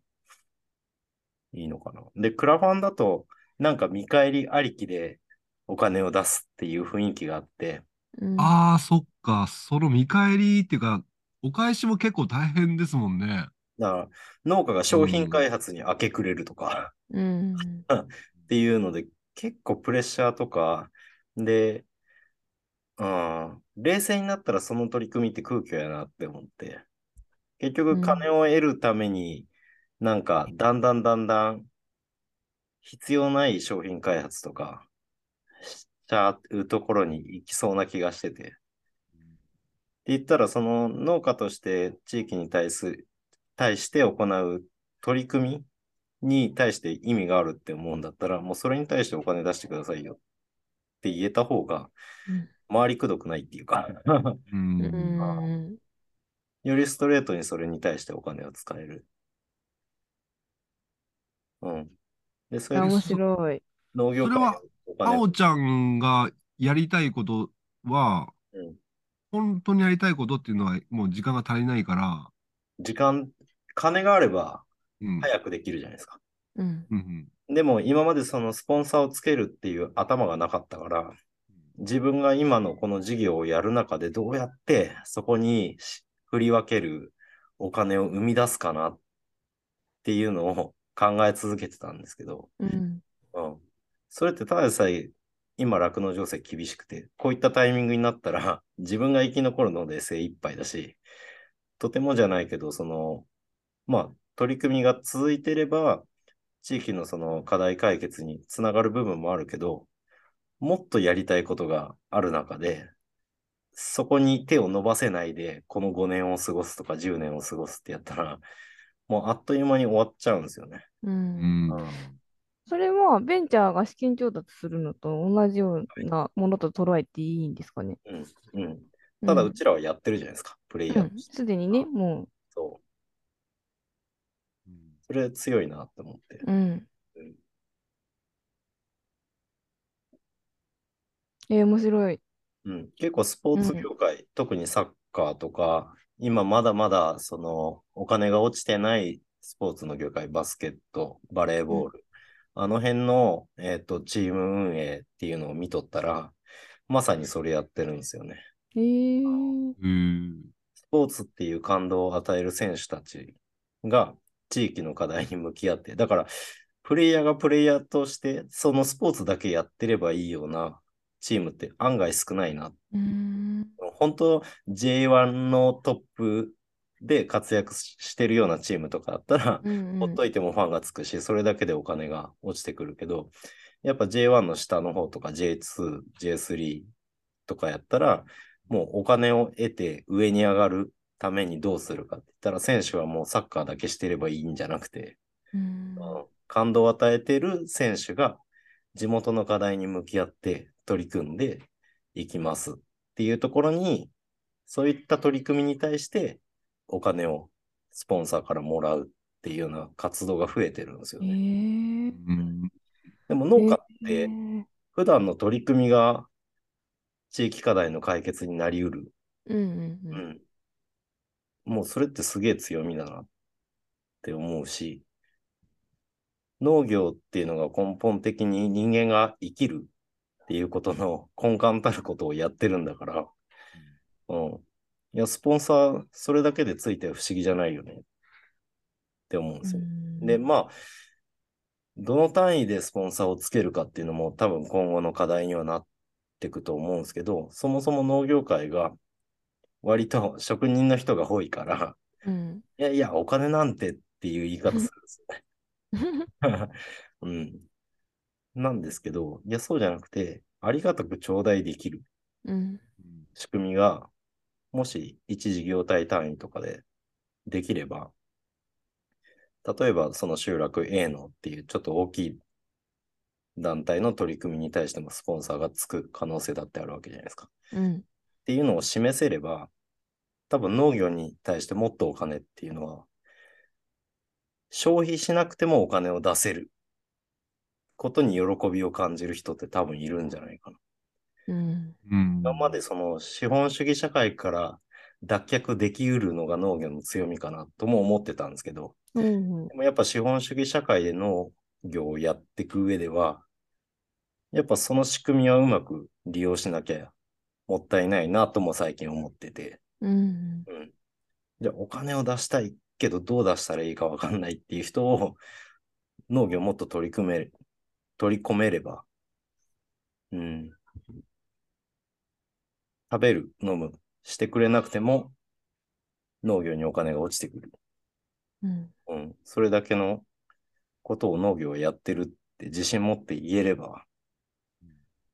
[1.53, 2.01] いいのかな。
[2.16, 3.26] で、クラファンだと
[3.59, 5.20] なんか見返りありきで
[5.68, 7.82] お金を出すっていう雰囲気があって、
[8.22, 9.47] うんああ、そっか。
[9.47, 11.03] その見返りっていうか、
[11.41, 13.47] お返しも結構大変ですもんね。
[13.80, 14.07] だから
[14.45, 17.55] 農家が商品開発に明け暮れるとか、うん。
[18.53, 20.91] っていうので、結構プレッシャーとか、
[21.35, 21.85] で、
[22.99, 26.79] うん、冷静になったらその取り組みって空虚やなって思って、
[27.57, 29.47] 結局金を得るために、
[29.99, 31.65] なんか、だんだんだんだん、
[32.81, 34.87] 必要ない商品開発とか、
[35.63, 38.43] しちゃうところに行きそうな気がしてて。
[38.43, 38.51] って
[40.05, 43.03] 言ったら、その農家として地域に対す、
[43.55, 44.63] 対して行う
[45.01, 45.65] 取り組み
[46.24, 50.17] に対して意味があるって思うんだったら、もうそれに対してお金出してくださいよっ
[51.01, 51.89] て言えた方が
[52.28, 54.21] うん、回りくどくないっていうか、う。
[54.53, 55.78] うんん。
[56.63, 59.05] よりストレートにそれに対してお金を使える。
[61.61, 61.91] うん。
[62.49, 63.63] で、それで面白い。
[63.95, 64.61] 農業界それは
[64.99, 67.49] あおちゃんがやりたいこと
[67.84, 68.76] は、うん
[69.32, 72.28] 本当にやりたいことっていうのはもう時間が足りないから、
[72.78, 73.32] 時間、
[73.74, 74.72] 金があればうん。
[75.21, 76.19] 早くできるじゃないですか。
[76.55, 76.85] うん。
[76.89, 81.11] うんでも今までそのスポンサーをつけるっていう頭がなかったから、
[81.77, 87.13] 自分が今のこの事業をやる中でどうやってそこにし振り分ける
[87.59, 88.99] お金を生み出すかなっ
[90.03, 92.99] ていうのを考え続けてたんですけど、うん。
[93.33, 93.57] うん。
[94.09, 95.09] それってただでさえ
[95.57, 100.97] 今酪農情勢厳しくて、こういったタイミングになったら自分が生き残るので精一杯だし、
[101.77, 103.25] とてもじゃないけど、その、
[103.85, 106.03] まあ、取り組みが続いてれば、
[106.61, 109.88] 地域のその課題解決につながる部分もあるけど、
[110.59, 112.89] もっとやりたいことがある中で、
[113.73, 118.39] そこに手を伸ばせないで、この5年を過ごすとか10年を過ごすってやったら、
[119.07, 120.86] もうあっという間に終わっちゃうんですよね。
[121.03, 121.11] う。
[121.39, 121.69] うんん。
[121.69, 121.75] う
[122.11, 122.19] ん
[122.67, 127.97] それはベンチャーが資金調達するのと同じようなものと捉えていいんですかね？
[128.05, 128.25] うん。
[128.53, 128.81] うん。
[129.25, 131.11] ただ、うちらはやってるじゃないですか、プレイヤうんー。
[131.19, 132.92] すでにね、もそう。
[135.14, 136.38] それ強いなって思って。
[136.38, 136.51] う。
[136.51, 136.88] うん。
[141.49, 142.20] えー、面白い。
[142.66, 142.89] うん。
[142.97, 152.05] 結構スポーツ業界、特にサッカーとか、今まだまだそのお金が落ちてないスポーツの業界、バスケット、バレーボール、
[152.55, 156.32] あの辺の、えっと、チーム運営っていうのを見とったら、
[156.88, 158.43] まさにそれやってるんですよね。
[158.76, 160.43] えー、うん。
[160.74, 163.36] スポーツっていう感動を与える選手たち
[163.84, 164.16] が
[164.53, 166.27] 地域の課題に向き合って、だから、
[166.83, 170.79] プレイヤーがプレイヤーとして、そのスポーツだけやってればいいような
[171.19, 172.71] チームって案外少ないな。
[173.95, 176.51] 本当 J1 のトップ
[177.01, 183.31] で活躍してるようなチームとかだったら、うんほっといてもファンがつくし、それだけでお金が落ちてくるけど、
[183.81, 186.83] やっぱ J1 の下の方とか J2、J3
[187.47, 188.23] とかやったら、
[188.69, 190.93] もうお金を得て上に上がる
[191.24, 195.17] ためにどうするかって言ったら、選手はもうサッカーだけしてればいいんじゃなくて、
[195.53, 195.63] うんう
[196.21, 198.38] ん感動を与えてる選手が
[198.93, 201.61] 地元の課題に向き合って取り組んで
[202.13, 202.76] いきますっ
[203.15, 204.11] ていうところに、
[204.65, 206.39] そういった取り組みに対して
[206.88, 207.49] お金を
[207.91, 209.09] スポンサーからもらうっ
[209.41, 211.32] ていうような活動が増えてるんですよえね。
[211.32, 212.69] ー、うん。
[213.28, 214.63] でも農家っえてー
[214.93, 216.28] 普段の取り組みが
[217.32, 219.11] 地域課題の解決になりうる。
[219.47, 220.41] うんうんううんん。
[221.66, 223.28] もうそれってすげえ強みだなっ
[224.22, 225.03] て思うし、
[226.61, 229.86] 農業っていうのが根本的に人間が生きる
[230.43, 233.28] っていうことの根幹たることをやってるんだから、
[234.30, 234.53] うん。
[235.14, 239.82] いや、スポンサー、それだけでついて不思議じゃないよねっって思うんですよ。
[239.82, 240.70] うんで、まあ、
[241.97, 245.86] どの単位でスポンサーをつけるかっていうのも多分今後の課題にはなっ
[246.39, 248.93] ていくと思うんですけど、そもそも農業界が
[249.84, 252.63] 割と職人の人が多いから、うん。
[252.77, 255.43] いやいや、お金なんてっていう言い方するんですよね。
[257.21, 257.59] うん。
[258.55, 262.03] なんですけど、いや、そうじゃなくて、ありがたく頂戴できる
[262.45, 262.79] うん。
[263.34, 264.09] 仕組みが、
[264.71, 266.84] もし一事業体単位とかで
[267.47, 268.11] できれば、
[269.65, 272.39] 例えばその集落 A のっていうちょっと大きい
[273.57, 277.49] 団体の取り組みに対してもスポンサーがつく可能性だってあるわけじゃないですか。
[277.71, 278.03] うん。
[278.43, 279.69] っていうのを示せれば、
[280.49, 283.05] 多分農業に対してもっとお金っていうのは、
[284.69, 286.69] 消費しなくてもお金を出せる
[287.95, 290.77] ことに喜びを感じる人って多分いるんじゃないかな。
[291.47, 291.95] うん。
[292.11, 292.39] うん。
[292.39, 294.79] 今までその資本主義社会から
[295.23, 299.67] 脱却できうるのが農業の強みかなとも思ってたんですけど、うん。
[299.69, 301.51] でもやっぱ資本主義社会で農
[301.85, 303.41] 業をやっていく上では、
[304.51, 307.11] やっぱその仕組みはうまく利用しなきゃ
[307.68, 310.64] もったいないなとも最近思ってて、うん。
[310.68, 310.91] うん。
[311.61, 315.36] じゃあお金を出したいけどどう出したらいいかわかんないっていう人を
[316.30, 317.51] 農業もっと取り組め、
[318.18, 319.03] 取り込めれば、
[320.32, 320.72] うん。
[323.11, 323.93] 食べる、飲む、
[324.24, 325.32] してくれなくても
[326.43, 327.72] 農業にお金が落ちてくる。
[328.64, 328.93] うん。
[329.07, 329.36] うん。
[329.43, 330.24] それだけの
[331.03, 334.05] ことを農業はやってるって自信持って言えれば、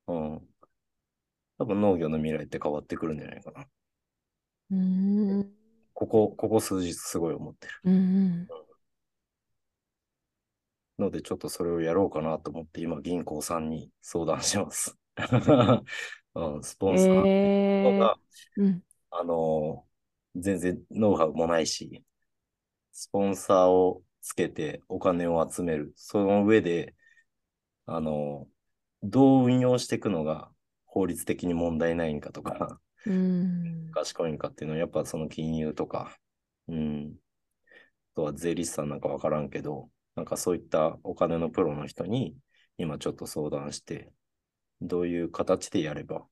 [0.06, 0.49] うん。
[1.60, 3.68] 多分農業の未来って変わってくるんじゃないかな。
[4.70, 5.50] うん。
[5.94, 7.72] ここ、ここ数日すごい思ってる。
[7.84, 8.48] うん。
[10.98, 14.96] ので、ちょっとそれをやろうかなと思って、今、銀行さんに相談してます。
[16.34, 17.30] うん、スポンサーえ
[17.82, 18.18] えのが、
[18.56, 18.82] うん。
[19.10, 19.90] あのー
[20.36, 22.04] 全然ノウハウもないし、
[22.92, 25.92] スポンサーをつけてお金を集める。
[25.96, 26.94] その上で、
[27.86, 28.54] あのー
[29.04, 30.52] どう運用していくのが
[30.90, 33.90] 法律的に問題ないんかとか、うん。
[33.92, 36.16] 賢いんかっていうのは、やっぱその金融とか、
[36.68, 42.36] うん、あとは税理士さんなんかわからんけど、なんかそういったお金のプロの人に
[42.76, 44.12] 今ちょっと相談して、
[44.80, 46.24] どういう形でやれば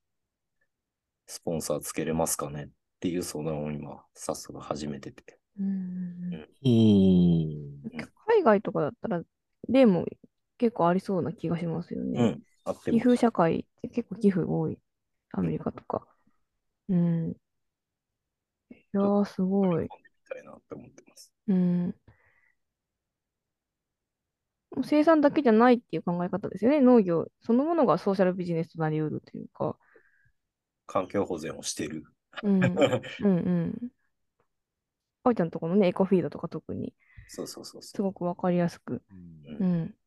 [1.27, 2.69] スポンサーつけれますかねっ
[3.01, 5.39] ていう相談を今早速始めてて。
[5.61, 6.49] うん。
[8.27, 9.23] 海外とかだったら、
[9.69, 10.05] 例も
[10.59, 12.21] 結構ありそうな気がしますよね。
[12.21, 12.99] うん、あっても。
[12.99, 14.79] 寄付社会って結構寄付多い。
[15.33, 16.07] アメリカとか。
[16.89, 17.37] うん。
[18.71, 19.83] いやー、すごい。
[19.83, 21.33] みたいなって思ってます。
[21.49, 21.95] うん。
[24.77, 26.81] もう生産だけじゃないっていう考え方ですよね。
[26.81, 29.77] 農業そのものがソーシャルビジネスとなりうるというか。
[30.87, 32.05] 環境保全をしてる。
[32.43, 32.62] うん。
[32.62, 33.91] うんうん。
[35.25, 36.95] あおちゃんとこのね、エコフィードとか特に
[37.29, 38.07] そうそうそうすそう。
[38.07, 39.03] ごくわかりやすく。
[39.61, 39.95] うんうん。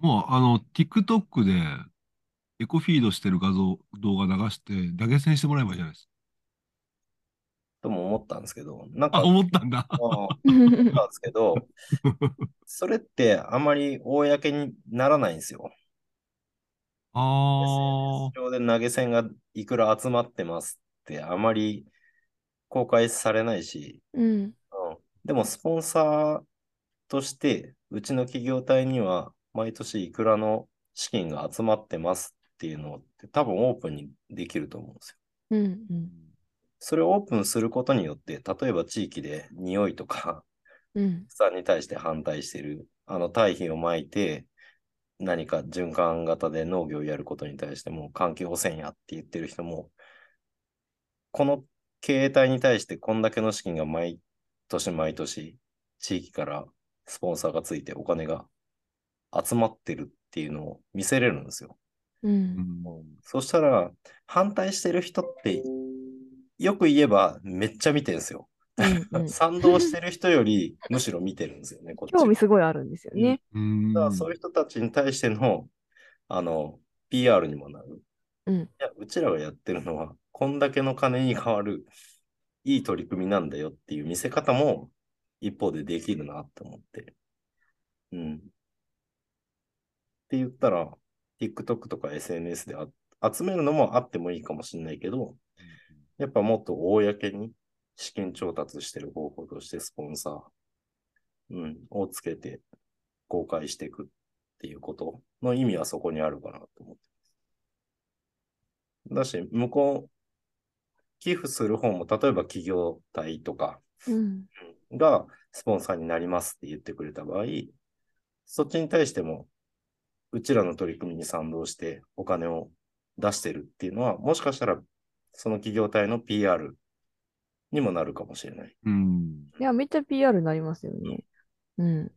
[0.00, 1.52] もう、あの、TikTok で
[2.58, 6.08] エコフィードしてる画像、動画流して投げ銭してもらえばいいじゃないです
[7.82, 9.18] とも思ったんですけど、なんか。
[9.18, 9.86] か、あ、思ったんだ。
[9.88, 11.54] あ思ったんですけど、
[12.66, 15.70] それってあまり公にならないんですよ。
[17.12, 21.86] あ SNS 上で投げ銭がいくら集まってますってあまり
[22.68, 24.24] 公開されないし、うん。
[24.24, 24.52] うん、
[25.24, 26.42] でもスポンサー
[27.08, 35.16] としてうちの企業体には毎年いくらの資金が集まってますっていうのって多分オープンにできると思うんですよ。
[35.50, 35.64] うん。
[35.64, 36.10] うん。
[36.78, 40.44] それをオープンすることによって、例えば地域で匂いとか
[40.94, 41.26] うん。
[41.28, 44.46] 草に対して反対してる、あの堆肥をまいて
[45.18, 49.90] 何か循環型で農業をやることに対しても環境汚染やって言ってる人も、
[51.32, 51.64] この
[52.00, 54.18] 経営体に対してこんだけの資金が毎
[54.68, 55.56] 年毎年
[55.98, 56.64] 地域から
[57.06, 58.46] スポンサーがついてお金が
[59.32, 61.76] 集まってるっていうのを見せれるんですよ。
[62.22, 62.82] うん。
[63.22, 63.90] そしたら
[64.26, 65.62] 反対してる人って
[66.58, 68.48] よく言えばめっちゃ見てるんですよ。
[69.12, 69.28] うん。
[69.28, 72.12] 賛同してる人よりむしろ見てるんですよね、こっち。
[72.12, 73.40] 興味すごいあるんですよね。
[73.54, 73.92] うん。
[73.92, 75.68] だからそういう人たちに対しての、
[76.28, 76.78] あの、
[77.08, 78.02] PR にもなる。
[78.46, 81.86] うんいや、うちらがやってるのは、こんだけの金に変わる、
[82.64, 84.90] いい取り組みなんだよっていう見せ方も、
[85.40, 87.14] 一方でできるなって思って。
[88.12, 88.42] うん。
[90.30, 90.88] って言ったら、
[91.40, 92.86] TikTok とか SNS であ
[93.32, 95.34] 集めるのもあってもいいかもしれないけど、
[96.18, 97.50] やっぱもっと公に
[97.96, 100.42] 資金調達してる方法としてスポンサー、
[101.50, 102.60] うん、をつけて
[103.26, 104.06] 公開していくっ
[104.60, 107.02] ていうことの意味はそこにあるかなと思って
[109.10, 109.34] ます。
[109.34, 110.10] だし、向こう、
[111.18, 114.44] 寄付する方も、例えば企業体とかうん。
[114.92, 117.46] がスポンサーになりますって言ってくれた場合、
[118.46, 119.48] そっちに対しても、
[120.32, 122.70] うちらの取り組みに賛同してお金を
[123.18, 124.80] 出してるっていうのは、もしかしたら
[125.32, 126.76] その企業体の PR
[127.72, 128.76] にもなるかもしれない。
[128.84, 129.50] うん。
[129.58, 131.24] いや、めっちゃ PR になりますよね。
[131.78, 132.12] うん。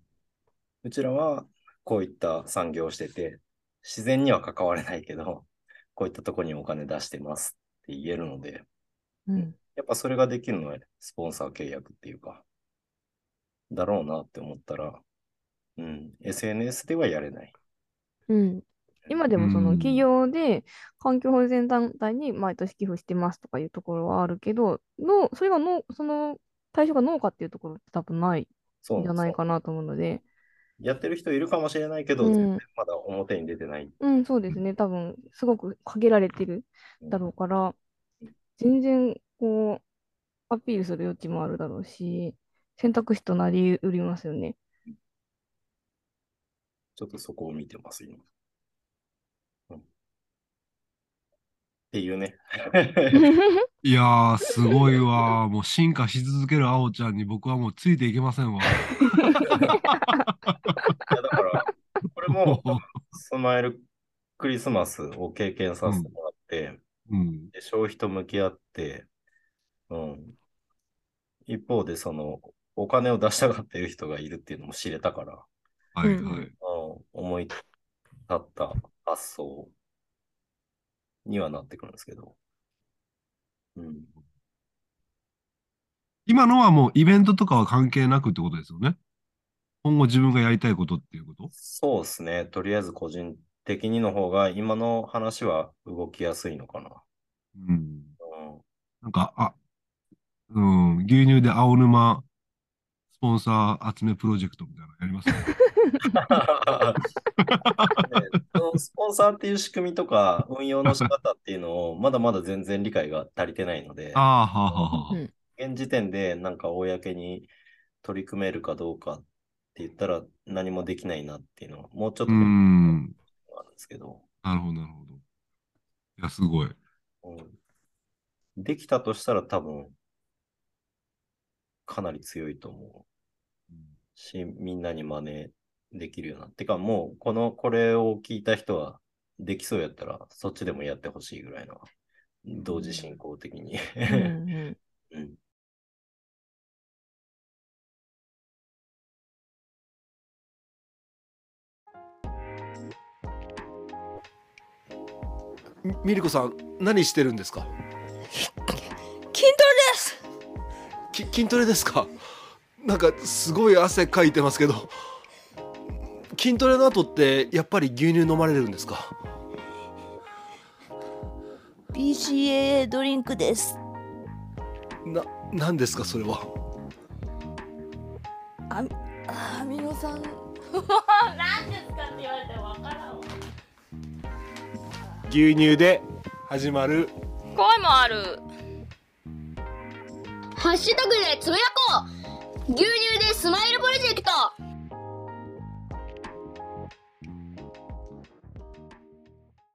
[0.84, 1.46] うちらは
[1.84, 3.40] こういった産業をしてて、
[3.84, 5.46] 自然には関われないけど、
[5.94, 8.64] こういったとこにお金出してますって言えるので、
[9.28, 9.56] うん。
[9.76, 12.44] やっぱそれができるのはスポンサー契約っていうか、
[13.72, 14.94] だろうなって思ったら、
[15.78, 17.54] うん、SNS ではやれない。
[18.30, 18.62] うん。
[19.10, 20.64] 今でもそのうん企業で
[21.00, 26.38] 環境保全団体に毎年寄付してますとかいうところはあるけど、のそれがの、その
[26.72, 28.46] 対象が農家っていうところって多分ないん
[29.04, 30.22] じゃないかなと思うので、
[30.80, 33.90] やってる人いるかもしれないけど、うん全然まだ表に出てない。
[34.00, 34.74] うん、そうですね。
[34.74, 36.64] 多分すごく限られてる
[37.04, 37.76] だろうから、
[38.58, 39.82] 全然こう、
[40.50, 42.36] アピールする余地もあるだろうし、
[42.78, 44.56] 選択肢となりうりますよね。
[46.96, 48.18] ちょっとそこを見てます、今。
[49.70, 49.82] うんっ
[51.94, 52.36] ていうね。
[53.84, 55.48] いやー、すごいわ。
[55.48, 58.64] もう進化し続けるあおちゃんに僕はもうついていけませんわ。
[58.66, 58.72] いや
[61.22, 61.64] だから、
[62.16, 62.64] これも
[63.12, 63.80] スマイル
[64.40, 66.80] クリスマスを経験させてもらって、
[67.12, 67.52] うん。
[67.52, 69.06] で消費と向き合って、
[69.90, 70.34] うん。
[71.46, 72.42] 一方で、その、
[72.76, 75.44] お金を出したがっている人がいるっていうのも知れたから、うん
[75.94, 76.52] はいはい。
[76.88, 77.56] うん、思い立
[78.34, 78.74] った
[79.06, 79.70] 発想
[81.26, 82.36] にはなってくるんですけど。
[83.76, 84.04] うん。
[86.26, 88.96] 今のはもうイベントとかは関係なくってことですよね？
[89.84, 91.50] 今後自分がやりたいことっていうこと？
[91.52, 92.46] そうですね。
[92.46, 96.90] とりあえず個人的にの方が、今の話は動きやすいのかな。
[97.68, 97.76] うん。
[97.76, 98.62] うん
[99.02, 99.54] なんか、あ、
[100.50, 102.33] うん、牛乳で青沼ス
[103.24, 105.30] ポンサー集めプロジェクトみたいなのやります？
[105.32, 105.38] ね。
[108.78, 115.14] スポンサーっていう仕組みとか運用の仕方っていうのをまだまだ全然理解が足りてないので、ああ、はあはあはあ。
[115.16, 117.48] うん現時点でなんか公に
[118.02, 119.24] 取り組めるかどうかっ
[119.76, 123.04] て言ったら何もできないなっていうのはもうちょっとうあるん。
[123.06, 123.14] んで
[123.78, 125.16] すけど、なるほど、なるほど。
[125.16, 125.20] い
[126.24, 126.76] や、すごい。
[127.24, 127.50] うん
[128.58, 129.88] できたとしたら多分
[131.86, 133.13] かなり強いと思う
[134.24, 135.52] し、みんなに真似
[136.00, 136.48] できるような。
[136.50, 139.00] てかもうこの、これを聞いた人は
[139.40, 141.76] できそうやったらそっちでもやってほしいぐらいな。
[142.46, 143.78] 同時進行的に。
[143.98, 144.10] うんう
[144.70, 144.78] ん
[145.12, 145.36] うん
[155.84, 157.68] みミリコさん何してるんですか？
[158.32, 158.54] 筋トレ
[159.92, 160.16] です
[161.12, 162.08] き筋トレですか？
[162.86, 164.90] なんかすごい汗かいてますけど
[166.38, 169.10] 筋トレの後ってやっぱり牛乳飲まれるんですか
[171.94, 173.78] ？BCAA ドリンクです。
[175.06, 175.24] な
[175.54, 176.42] 何ですかそれは？
[178.70, 178.90] あみ
[179.28, 180.22] あみのさん
[181.38, 183.22] 何ですかって言われてもわからんわ。
[185.30, 186.02] 牛乳で
[186.50, 187.08] 始まる。
[187.56, 188.40] 声もある。
[190.58, 191.58] ハッシュタグでつぶや
[191.90, 192.23] こう
[192.70, 194.73] 牛乳でスマイルプロジェクト。